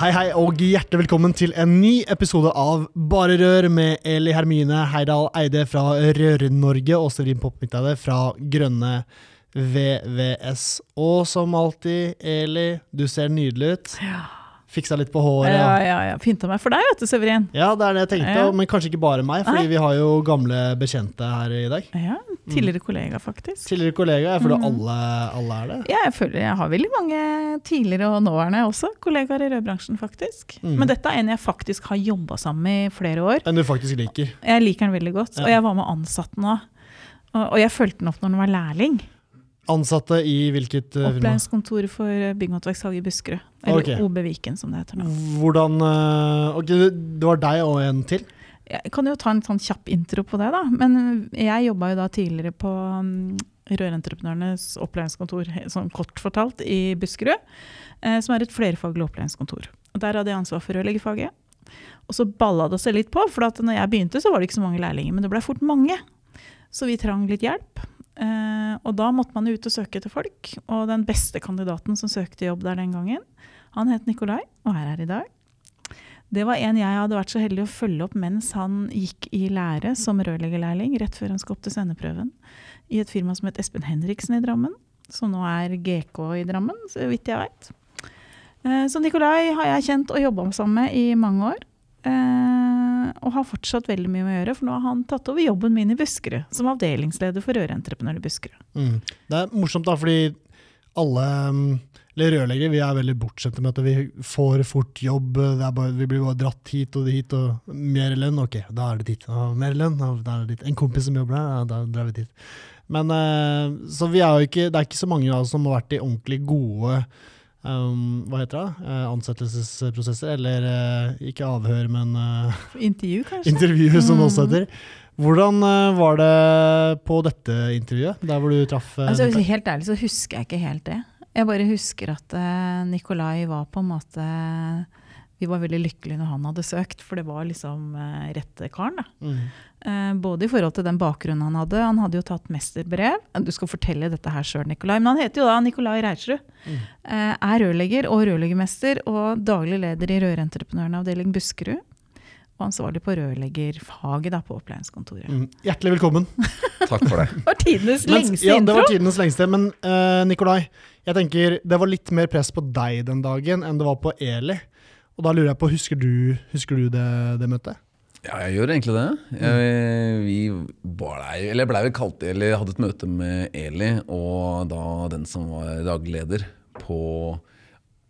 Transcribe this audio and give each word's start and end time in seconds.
Hei, 0.00 0.14
hei, 0.16 0.28
og 0.32 0.56
hjertelig 0.56 1.02
velkommen 1.02 1.34
til 1.36 1.50
en 1.60 1.74
ny 1.76 1.98
episode 2.08 2.48
av 2.56 2.86
Bare 3.10 3.34
Rør 3.36 3.66
med 3.68 4.00
Eli 4.08 4.32
Hermine 4.32 4.86
Heidal 4.94 5.28
Eide 5.36 5.66
fra 5.68 5.82
Rør-Norge 6.16 6.96
og 6.96 7.12
Severin 7.12 7.42
Poppmidtade 7.42 7.92
fra 8.00 8.30
Grønne 8.40 9.02
VVS. 9.52 10.64
Og 10.96 11.28
som 11.28 11.52
alltid, 11.52 12.16
Eli, 12.16 12.70
du 12.96 13.04
ser 13.12 13.28
nydelig 13.28 13.74
ut. 13.74 13.98
Ja. 14.00 14.39
Fiksa 14.70 14.94
litt 14.94 15.10
på 15.10 15.18
håret. 15.18 15.50
Ja, 15.50 15.70
ja, 15.82 15.96
ja. 16.12 16.18
Pynta 16.22 16.46
meg 16.46 16.60
for 16.62 16.70
deg, 16.70 16.84
vet 16.92 17.00
du, 17.02 17.06
Severin. 17.10 17.48
Ja, 17.56 17.72
det 17.74 17.88
er 17.88 17.96
det 17.96 18.02
jeg 18.04 18.10
tenkte, 18.12 18.34
Ja. 18.38 18.52
men 18.54 18.68
kanskje 18.70 18.92
ikke 18.92 19.00
bare 19.02 19.24
meg, 19.26 19.42
fordi 19.48 19.64
Nei. 19.64 19.70
vi 19.72 19.80
har 19.82 19.96
jo 19.98 20.10
gamle 20.22 20.60
bekjente 20.78 21.26
her 21.26 21.50
i 21.50 21.64
dag. 21.72 21.88
Ja, 21.98 22.18
Tidligere 22.50 22.82
kollega, 22.82 23.18
faktisk. 23.22 23.64
Tidligere 23.66 23.94
kollega, 23.94 24.36
jeg 24.36 24.42
føler 24.44 24.62
mm. 24.62 24.68
alle, 24.70 24.96
alle 25.40 25.58
er 25.58 25.66
det. 25.72 25.80
Ja, 25.90 26.04
jeg 26.06 26.14
føler 26.14 26.38
jeg 26.40 26.56
har 26.62 26.70
veldig 26.70 26.90
mange 26.94 27.18
tidligere 27.66 28.08
og 28.14 28.22
nåværende 28.26 28.62
også, 28.70 28.92
kollegaer 29.02 29.42
i 29.46 29.50
rødbransjen, 29.56 29.98
faktisk. 29.98 30.56
Mm. 30.62 30.78
Men 30.78 30.90
dette 30.90 31.10
er 31.10 31.18
en 31.18 31.34
jeg 31.34 31.42
faktisk 31.42 31.90
har 31.90 31.98
jobba 31.98 32.38
sammen 32.38 32.62
med 32.62 32.86
i 32.86 32.94
flere 32.94 33.26
år. 33.26 33.42
Enn 33.46 33.58
du 33.58 33.66
faktisk 33.66 33.98
liker. 33.98 34.30
Jeg 34.38 34.62
liker 34.66 34.86
den 34.86 34.94
veldig 34.98 35.14
godt, 35.18 35.38
Ja. 35.38 35.44
og 35.48 35.50
jeg 35.50 35.62
var 35.66 35.74
med 35.74 35.90
ansatt 35.98 36.36
nå. 36.38 36.60
Og 37.34 37.58
jeg 37.58 37.70
fulgte 37.70 37.98
den 38.02 38.10
opp 38.10 38.22
når 38.22 38.30
den 38.30 38.38
var 38.38 38.54
lærling. 38.54 39.00
Ansatte 39.70 40.20
i 40.26 40.50
hvilket 40.54 40.90
uh, 40.96 41.04
firma? 41.04 41.14
Opplæringskontoret 41.16 41.92
for 41.92 42.34
bygg- 42.40 42.92
i 42.96 43.02
Buskerud. 43.04 43.46
Eller 43.64 43.82
okay. 43.84 44.02
OB 44.02 44.20
Viken, 44.24 44.56
som 44.56 44.72
det 44.72 44.82
heter 44.82 45.00
nå. 45.00 45.08
Hvordan 45.40 45.80
uh, 45.84 46.58
okay, 46.58 46.90
det 46.90 47.28
var 47.28 47.40
deg 47.42 47.62
og 47.64 47.80
en 47.84 48.02
til? 48.08 48.24
Jeg 48.70 48.92
kan 48.94 49.08
jo 49.08 49.16
ta 49.18 49.32
en 49.34 49.42
sånn 49.42 49.58
kjapp 49.58 49.90
intro 49.90 50.22
på 50.26 50.38
det, 50.40 50.50
da. 50.54 50.62
Men 50.70 51.26
jeg 51.34 51.66
jobba 51.66 51.90
jo 51.90 51.98
da 51.98 52.06
tidligere 52.12 52.54
på 52.54 52.70
um, 52.70 53.10
Rørentreprenørenes 53.70 54.76
opplæringskontor, 54.82 55.50
sånn 55.70 55.90
kort 55.94 56.22
fortalt, 56.22 56.62
i 56.62 56.94
Buskerud. 56.98 57.42
Uh, 58.00 58.18
som 58.22 58.36
er 58.36 58.46
et 58.46 58.54
flerfaglig 58.54 59.04
opplæringskontor. 59.08 59.68
Der 59.98 60.16
hadde 60.16 60.30
jeg 60.30 60.38
ansvar 60.38 60.62
for 60.64 60.78
rørleggerfaget. 60.78 61.34
Og 62.10 62.16
så 62.16 62.26
balla 62.26 62.66
det 62.70 62.80
seg 62.82 62.96
litt 62.96 63.10
på, 63.14 63.22
for 63.30 63.46
at 63.46 63.60
når 63.62 63.76
jeg 63.76 63.92
begynte, 63.92 64.22
så 64.22 64.32
var 64.32 64.40
det 64.40 64.48
ikke 64.48 64.58
så 64.58 64.64
mange 64.64 64.82
lærlinger. 64.82 65.14
Men 65.14 65.26
det 65.26 65.30
ble 65.32 65.42
fort 65.44 65.62
mange. 65.62 65.98
Så 66.74 66.86
vi 66.86 66.98
trang 66.98 67.26
litt 67.30 67.44
hjelp. 67.44 67.82
Eh, 68.18 68.74
og 68.82 68.94
da 68.98 69.10
måtte 69.14 69.36
man 69.36 69.48
ut 69.48 69.66
og 69.66 69.74
søke 69.74 70.00
etter 70.00 70.12
folk. 70.12 70.54
Og 70.68 70.88
den 70.90 71.04
beste 71.08 71.42
kandidaten 71.42 71.98
som 71.98 72.10
søkte 72.10 72.48
jobb 72.48 72.64
der 72.66 72.80
den 72.80 72.94
gangen, 72.96 73.22
han 73.76 73.92
het 73.92 74.08
Nikolai, 74.08 74.42
og 74.66 74.74
er 74.74 74.92
her 74.92 75.04
i 75.04 75.10
dag. 75.10 75.28
Det 76.30 76.44
var 76.46 76.60
en 76.62 76.78
jeg 76.78 76.98
hadde 77.00 77.16
vært 77.16 77.32
så 77.32 77.40
heldig 77.42 77.64
å 77.64 77.70
følge 77.70 78.06
opp 78.06 78.14
mens 78.18 78.52
han 78.54 78.84
gikk 78.94 79.26
i 79.34 79.48
lære 79.50 79.96
som 79.98 80.20
rørleggerlærling, 80.22 80.94
rett 81.02 81.16
før 81.18 81.32
han 81.34 81.40
skulle 81.42 81.58
opp 81.58 81.64
til 81.66 81.74
sendeprøven, 81.74 82.30
i 82.90 83.00
et 83.02 83.10
firma 83.10 83.34
som 83.34 83.48
het 83.50 83.58
Espen 83.62 83.86
Henriksen 83.86 84.36
i 84.38 84.42
Drammen, 84.44 84.76
som 85.10 85.32
nå 85.34 85.42
er 85.46 85.74
GK 85.82 86.20
i 86.38 86.44
Drammen, 86.46 86.78
så 86.90 87.08
vidt 87.10 87.30
jeg 87.30 87.40
veit. 87.40 87.70
Så 88.92 89.02
Nikolai 89.02 89.50
har 89.56 89.72
jeg 89.72 89.86
kjent 89.88 90.14
og 90.14 90.22
jobba 90.22 90.44
sammen 90.54 90.84
med 90.84 90.94
i 90.94 91.16
mange 91.18 91.50
år. 91.54 91.66
Eh, 92.08 93.10
Og 93.20 93.34
har 93.34 93.46
fortsatt 93.48 93.88
veldig 93.90 94.10
mye 94.12 94.24
med 94.26 94.32
å 94.32 94.38
gjøre, 94.38 94.56
for 94.58 94.68
nå 94.68 94.76
har 94.76 94.86
han 94.86 95.04
tatt 95.10 95.28
over 95.32 95.44
jobben 95.44 95.74
min 95.76 95.92
i 95.92 95.98
Buskerud, 95.98 96.48
som 96.54 96.70
avdelingsleder 96.72 97.44
for 97.44 97.58
Rørentreprenør 97.58 98.20
i 98.20 98.24
Buskerud. 98.24 98.60
Mm. 98.78 98.96
Det 99.02 99.42
er 99.42 99.54
morsomt, 99.54 99.88
da, 99.88 99.96
fordi 99.98 100.32
alle 101.00 101.26
um, 101.50 101.62
eller 102.20 102.34
rørleggere 102.34 102.72
vi 102.72 102.80
er 102.82 102.96
veldig 102.98 103.14
bortskjemte 103.22 103.62
med 103.62 103.70
at 103.70 103.84
vi 103.86 103.94
får 104.26 104.64
fort 104.68 104.98
jobb. 105.00 105.38
Bare, 105.38 105.92
vi 105.96 106.08
blir 106.10 106.24
bare 106.24 106.36
dratt 106.36 106.72
hit 106.72 106.98
og 106.98 107.06
dit, 107.08 107.36
og 107.36 107.70
mer 107.72 108.16
lønn, 108.18 108.42
ok, 108.42 108.58
da 108.76 108.90
er 108.90 109.00
det 109.00 109.06
dit. 109.12 109.28
Og 109.30 109.54
mer 109.58 109.76
lønn, 109.78 109.96
da 110.00 110.34
er 110.34 110.42
det 110.42 110.56
dit. 110.56 110.66
En 110.68 110.76
kompis 110.76 111.06
som 111.06 111.16
jobber 111.16 111.38
der, 111.38 111.68
da 111.70 111.80
drar 111.86 112.10
vi 112.10 112.18
dit. 112.22 112.50
Men 112.90 113.12
eh, 113.14 113.76
så 113.94 114.10
vi 114.10 114.24
er 114.26 114.34
jo 114.34 114.48
ikke, 114.48 114.66
det 114.68 114.80
er 114.80 114.88
ikke 114.88 114.98
så 114.98 115.08
mange 115.10 115.30
av 115.30 115.44
oss 115.44 115.54
som 115.54 115.68
har 115.68 115.78
vært 115.78 115.94
i 115.94 116.02
ordentlig 116.02 116.40
gode 116.48 116.98
um, 117.64 118.24
hva 118.30 118.40
heter 118.42 118.58
det? 118.64 118.86
uh, 118.86 119.06
ansettelsesprosesser, 119.12 120.32
eller 120.36 120.66
uh, 120.66 121.20
ikke 121.30 121.44
avhør, 121.46 121.88
men 121.92 122.14
uh, 122.16 122.62
Intervju, 122.88 123.24
kanskje? 123.28 123.52
intervju, 123.54 124.00
som 124.00 124.18
det 124.22 124.26
også 124.30 124.46
Mm. 124.46 124.50
heter. 124.54 124.66
Hvordan 125.20 125.60
var 125.98 126.16
det 126.16 127.04
på 127.04 127.18
dette 127.26 127.52
intervjuet, 127.76 128.22
der 128.24 128.38
hvor 128.40 128.48
du 128.54 128.62
traff 128.70 128.94
Altså, 128.98 129.26
helt 129.44 129.66
ærlig 129.68 129.84
så 129.84 129.96
husker 130.00 130.38
jeg 130.38 130.46
ikke 130.48 130.60
helt 130.62 130.84
det. 130.86 130.96
Jeg 131.36 131.46
bare 131.46 131.66
husker 131.68 132.14
at 132.14 132.36
Nikolai 132.88 133.44
var 133.50 133.66
på 133.68 133.82
en 133.84 133.90
måte 133.90 134.24
Vi 135.40 135.48
var 135.48 135.62
veldig 135.62 135.78
lykkelige 135.80 136.20
når 136.20 136.28
han 136.34 136.46
hadde 136.50 136.62
søkt, 136.68 137.00
for 137.00 137.16
det 137.16 137.24
var 137.24 137.46
liksom 137.48 137.94
eh, 137.96 138.30
rette 138.36 138.68
karen. 138.72 138.98
da. 139.00 139.06
Mm. 139.24 139.38
Eh, 139.80 140.14
både 140.20 140.44
i 140.44 140.50
forhold 140.52 140.74
til 140.76 140.84
den 140.84 140.98
bakgrunnen 141.00 141.46
han 141.46 141.56
hadde. 141.62 141.80
Han 141.80 142.00
hadde 142.02 142.20
jo 142.20 142.26
tatt 142.28 142.50
mesterbrev. 142.52 143.22
Du 143.40 143.48
skal 143.56 143.70
fortelle 143.72 144.10
dette 144.12 144.34
her 144.34 144.44
sjøl, 144.44 144.66
Nikolai. 144.68 144.98
Men 145.00 145.14
han 145.14 145.22
heter 145.24 145.40
jo 145.40 145.46
da 145.48 145.54
Nikolai 145.64 146.02
Reitsrud. 146.04 146.42
Mm. 146.66 146.74
Eh, 146.76 147.30
er 147.32 147.64
rørlegger 147.64 148.10
og 148.12 148.26
rørleggermester 148.28 149.00
og 149.08 149.40
daglig 149.48 149.80
leder 149.80 150.12
i 150.12 150.20
Rørentreprenørene 150.26 151.00
avdeling 151.00 151.32
Buskerud. 151.32 151.80
Og 152.60 152.66
ansvarlig 152.66 153.00
på 153.00 153.14
rørleggerfaget 153.16 154.34
da, 154.34 154.42
på 154.44 154.58
opplæringskontoret. 154.60 155.32
Mm. 155.32 155.46
Hjertelig 155.64 155.94
velkommen. 155.94 156.28
Takk 156.90 157.06
for 157.06 157.22
det. 157.22 157.30
Det 157.32 157.46
var 157.46 157.56
tidenes 157.62 158.04
lengste 158.04 158.34
lengste 158.34 158.50
ja, 158.50 158.58
det 158.60 158.74
var 158.76 158.90
tidenes 158.90 159.16
lengste. 159.16 159.48
Men 159.48 159.70
uh, 159.80 160.20
Nikolai, 160.28 160.66
jeg 161.08 161.16
tenker 161.16 161.56
det 161.64 161.78
var 161.80 161.88
litt 161.88 162.12
mer 162.12 162.28
press 162.28 162.52
på 162.52 162.60
deg 162.60 163.06
den 163.08 163.24
dagen 163.24 163.64
enn 163.64 163.80
det 163.80 163.88
var 163.88 163.96
på 164.04 164.12
Eli. 164.20 164.58
Og 165.20 165.24
da 165.26 165.34
lurer 165.36 165.50
jeg 165.52 165.58
på, 165.60 165.68
husker 165.68 165.98
du, 166.00 166.10
husker 166.54 166.78
du 166.80 166.86
det, 166.92 167.06
det 167.42 167.48
møtet? 167.52 167.76
Ja, 168.24 168.38
jeg 168.46 168.54
gjør 168.56 168.70
egentlig 168.72 168.94
det. 168.96 169.04
Jeg, 169.40 170.16
vi 170.24 170.38
blei, 171.00 171.36
eller 171.52 171.68
blei 171.68 171.82
vel 171.86 171.92
kalt 171.96 172.24
eller 172.24 172.56
hadde 172.60 172.72
et 172.74 172.80
møte 172.80 173.08
med 173.08 173.52
Eli 173.56 173.90
og 174.12 174.68
da 174.72 174.82
den 175.12 175.26
som 175.28 175.46
var 175.52 175.80
daglig 175.86 176.14
leder 176.18 176.44
på 176.80 176.98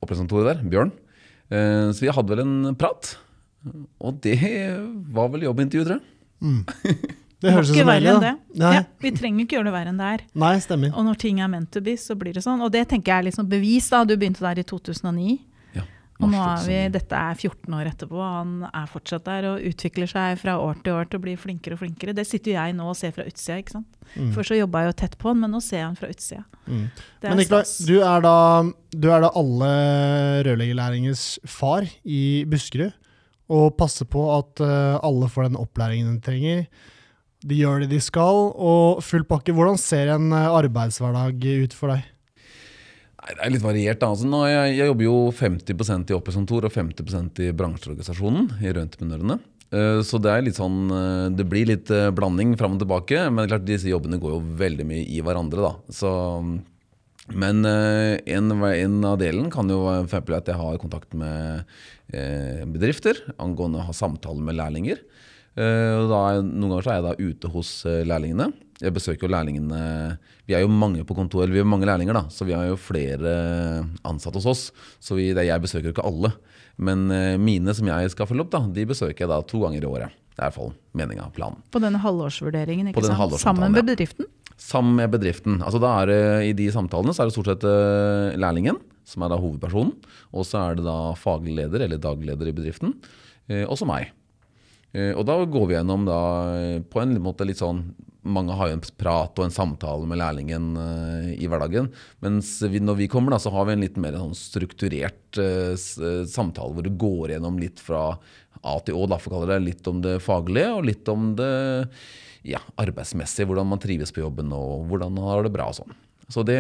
opplæringskontoret 0.03 0.49
der, 0.53 0.63
Bjørn. 0.71 0.93
Eh, 1.51 1.91
Så 1.95 2.07
vi 2.07 2.11
hadde 2.15 2.31
vel 2.31 2.43
en 2.47 2.75
prat. 2.79 3.17
Og 4.01 4.19
det 4.25 4.39
var 5.15 5.29
vel 5.35 5.47
jobbintervju, 5.51 5.87
tror 5.91 5.99
jeg. 5.99 6.07
Det 7.41 7.55
høres 7.55 7.71
ut 7.71 7.73
ikke 7.73 7.85
som 7.87 7.89
verre 7.89 8.11
enn 8.13 8.21
det. 8.21 8.33
Ja, 8.61 8.71
vi 9.01 9.11
trenger 9.17 9.47
ikke 9.47 9.55
gjøre 9.57 9.71
det 9.71 9.73
verre 9.73 9.93
enn 9.95 10.01
det 10.01 10.09
er. 10.13 10.23
nei, 10.37 10.51
stemmer. 10.61 10.91
Og 10.93 11.07
når 11.07 11.17
ting 11.23 11.39
er 11.41 11.49
meant 11.49 11.71
to 11.73 11.81
be, 11.81 11.95
så 11.97 12.13
blir 12.21 12.35
det 12.37 12.43
sånn. 12.45 12.61
Og 12.61 12.69
det 12.75 12.83
tenker 12.91 13.15
jeg 13.15 13.23
er 13.23 13.27
liksom 13.31 13.47
bevis. 13.49 13.87
da. 13.89 14.03
Du 14.05 14.13
begynte 14.21 14.45
der 14.45 14.61
i 14.61 14.65
2009. 14.69 15.39
Og 16.21 16.29
nå 16.29 16.41
er 16.45 16.65
vi, 16.67 16.79
dette 16.93 17.17
er 17.17 17.39
14 17.39 17.77
år 17.77 17.89
etterpå, 17.91 18.19
og 18.19 18.27
han 18.27 18.53
er 18.69 18.91
fortsatt 18.91 19.25
der 19.25 19.47
og 19.53 19.65
utvikler 19.71 20.11
seg 20.11 20.37
fra 20.41 20.59
år 20.61 20.83
til 20.85 20.97
år 20.99 21.09
til 21.09 21.21
å 21.21 21.25
bli 21.25 21.37
flinkere 21.41 21.77
og 21.77 21.83
flinkere. 21.83 22.15
Det 22.17 22.27
sitter 22.29 22.55
jeg 22.57 22.77
nå 22.77 22.91
og 22.93 22.99
ser 22.99 23.15
fra 23.17 23.27
utsida. 23.29 23.57
ikke 23.63 23.77
sant? 23.79 23.89
Mm. 24.15 24.31
Før 24.35 24.49
så 24.51 24.59
jobba 24.59 24.83
jeg 24.83 24.91
jo 24.91 24.97
tett 25.03 25.17
på 25.21 25.31
han, 25.31 25.41
men 25.45 25.55
nå 25.55 25.63
ser 25.65 25.81
jeg 25.81 25.87
han 25.87 25.99
fra 25.99 26.13
utsida. 26.13 26.45
Mm. 26.67 26.85
Men 27.25 27.41
Nikolai, 27.41 27.65
du 27.89 27.97
er 27.99 28.25
da, 28.27 28.37
du 28.93 29.09
er 29.09 29.25
da 29.25 29.33
alle 29.41 29.73
rørleggerlærlingers 30.49 31.27
far 31.49 31.89
i 32.05 32.23
Buskerud. 32.51 32.97
Og 33.51 33.73
passer 33.75 34.07
på 34.07 34.23
at 34.31 34.63
eh, 34.63 34.97
alle 35.03 35.27
får 35.27 35.49
den 35.49 35.59
opplæringen 35.59 36.13
de 36.15 36.23
trenger. 36.23 36.65
De 37.41 37.57
gjør 37.57 37.83
det 37.83 37.89
de 37.91 37.99
skal, 38.05 38.53
og 38.55 39.01
full 39.03 39.25
pakke. 39.27 39.55
Hvordan 39.57 39.81
ser 39.81 40.13
en 40.15 40.31
eh, 40.37 40.53
arbeidshverdag 40.61 41.49
ut 41.65 41.75
for 41.75 41.97
deg? 41.97 42.05
Nei, 43.21 43.35
Det 43.37 43.45
er 43.45 43.53
litt 43.55 43.65
variert. 43.65 44.01
da. 44.01 44.11
Altså, 44.15 44.29
nå, 44.29 44.43
jeg, 44.49 44.77
jeg 44.79 44.91
jobber 44.91 45.07
jo 45.07 45.17
50% 45.37 46.11
i 46.13 46.17
opplæringskontor 46.17 46.69
og 46.69 46.73
50% 46.77 47.43
i 47.45 47.51
bransjeorganisasjonen 47.57 48.53
i 48.65 48.73
Rørentreprenørene. 48.73 49.39
Eh, 49.71 50.01
Så 50.07 50.19
det 50.23 50.33
er 50.33 50.43
litt 50.47 50.59
sånn, 50.59 50.81
eh, 50.91 51.29
det 51.37 51.47
blir 51.51 51.69
litt 51.71 51.91
eh, 51.95 52.11
blanding 52.15 52.57
fram 52.59 52.75
og 52.79 52.83
tilbake. 52.83 53.23
Men 53.31 53.51
klart 53.51 53.69
disse 53.69 53.91
jobbene 53.91 54.21
går 54.23 54.37
jo 54.37 54.43
veldig 54.61 54.87
mye 54.89 55.07
i 55.07 55.21
hverandre. 55.25 55.69
da. 55.69 55.73
Så, 55.95 56.11
men 57.31 57.63
en, 57.63 58.53
en 58.59 59.05
av 59.07 59.21
delen 59.21 59.51
kan 59.53 59.69
jo 59.71 59.85
være 59.87 60.41
at 60.41 60.51
jeg 60.51 60.59
har 60.59 60.81
kontakt 60.83 61.15
med 61.15 61.63
bedrifter 62.11 63.21
angående 63.39 63.79
å 63.79 63.85
ha 63.87 63.93
samtaler 63.95 64.43
med 64.43 64.57
lærlinger. 64.59 64.99
Eh, 65.59 65.95
og 65.99 66.11
da 66.13 66.21
noen 66.45 66.71
ganger 66.71 66.87
så 66.87 66.93
er 66.93 66.99
jeg 67.01 67.07
da 67.09 67.31
ute 67.31 67.51
hos 67.55 67.71
eh, 67.91 68.03
lærlingene. 68.07 68.51
Jeg 68.81 68.95
besøker 68.97 69.27
jo 69.27 69.33
lærlingene 69.35 69.79
Vi 70.49 70.55
er 70.57 70.63
jo 70.63 70.71
mange 70.73 71.03
på 71.05 71.13
kontor, 71.13 71.43
eller 71.45 71.59
vi 71.59 71.61
er 71.61 71.67
mange 71.69 71.85
lærlinger, 71.85 72.17
da, 72.17 72.23
så 72.33 72.47
vi 72.49 72.55
har 72.57 72.65
jo 72.71 72.79
flere 72.81 73.35
ansatte 74.09 74.41
hos 74.41 74.49
oss. 74.49 74.63
Så 75.03 75.19
vi, 75.19 75.31
det, 75.37 75.45
jeg 75.51 75.61
besøker 75.61 75.91
jo 75.91 75.95
ikke 75.97 76.07
alle. 76.09 76.31
Men 76.81 77.11
eh, 77.13 77.35
mine 77.41 77.75
som 77.77 77.91
jeg 77.91 78.13
skal 78.15 78.29
følge 78.31 78.47
opp, 78.47 78.53
da, 78.55 78.63
de 78.73 78.87
besøker 78.89 79.27
jeg 79.27 79.33
da 79.33 79.41
to 79.45 79.61
ganger 79.67 79.85
i 79.85 79.91
året. 79.91 80.15
Det 80.31 80.39
er 80.41 80.47
i 80.47 80.49
hvert 80.49 80.57
fall 80.57 80.71
meninga, 80.97 81.27
planen. 81.37 81.59
På 81.75 81.83
den 81.83 81.99
halvårsvurderingen, 82.01 82.89
ikke 82.93 83.03
sant? 83.05 83.19
halvårssamtalen, 83.19 83.43
Sammen 83.43 83.75
med 83.75 83.83
ja. 83.83 83.89
bedriften. 83.91 84.31
sammen 84.61 84.97
med 84.97 85.11
bedriften. 85.13 85.59
Altså 85.67 85.81
da 85.83 85.91
er 86.01 86.09
det, 86.13 86.23
I 86.49 86.55
de 86.57 86.71
samtalene 86.73 87.13
så 87.17 87.25
er 87.25 87.29
det 87.29 87.35
stort 87.37 87.51
sett 87.53 87.67
eh, 87.69 88.39
lærlingen 88.41 88.79
som 89.11 89.27
er 89.27 89.33
da 89.33 89.39
hovedpersonen. 89.43 89.93
Og 90.33 90.47
så 90.49 90.63
er 90.63 90.79
det 90.79 90.87
da 90.87 90.97
faglig 91.19 91.57
leder 91.59 91.85
eller 91.85 92.01
daglig 92.01 92.31
leder 92.31 92.49
i 92.49 92.57
bedriften. 92.57 92.95
også 93.51 93.67
Og 93.75 93.81
så 93.83 93.89
meg. 93.91 94.13
Eh, 94.93 95.13
Og 95.15 95.25
da 95.27 95.39
går 95.47 95.67
vi 95.69 95.77
gjennom 95.77 96.07
da 96.09 96.21
eh, 96.59 96.79
på 96.83 97.03
en 97.03 97.19
måte 97.23 97.47
litt 97.47 97.61
sånn 97.63 97.85
Mange 98.21 98.53
har 98.53 98.69
jo 98.69 98.77
en 98.77 98.83
prat 99.01 99.39
og 99.39 99.47
en 99.47 99.55
samtale 99.55 100.05
med 100.05 100.19
lærlingen 100.21 100.75
eh, 100.77 101.29
i 101.41 101.47
hverdagen. 101.49 101.89
Mens 102.21 102.59
vi, 102.69 102.83
når 102.85 102.99
vi 102.99 103.07
kommer, 103.09 103.33
da, 103.33 103.39
så 103.41 103.53
har 103.55 103.65
vi 103.65 103.73
en 103.79 103.85
litt 103.87 103.97
mer 103.97 104.19
sånn 104.21 104.37
strukturert 104.37 105.41
uh, 105.41 105.73
samtale 106.29 106.77
hvor 106.77 106.85
du 106.85 106.91
går 107.01 107.33
gjennom 107.33 107.57
litt 107.57 107.81
fra 107.81 108.19
A 108.61 108.75
til 108.85 108.99
Å, 109.01 109.07
da, 109.09 109.17
for 109.17 109.33
å 109.33 109.39
kalle 109.39 109.55
det. 109.55 109.63
Litt 109.71 109.89
om 109.89 110.05
det 110.05 110.19
faglige 110.21 110.75
og 110.77 110.85
litt 110.91 111.09
om 111.09 111.31
det 111.39 111.49
ja, 112.45 112.61
arbeidsmessige. 112.85 113.49
Hvordan 113.49 113.73
man 113.73 113.81
trives 113.81 114.13
på 114.13 114.21
jobben 114.21 114.53
og 114.53 114.85
hvordan 114.93 115.17
man 115.17 115.31
har 115.31 115.49
det 115.49 115.55
bra 115.57 115.71
og 115.73 115.81
sånn. 115.81 115.97
Så 116.31 116.45
det, 116.47 116.57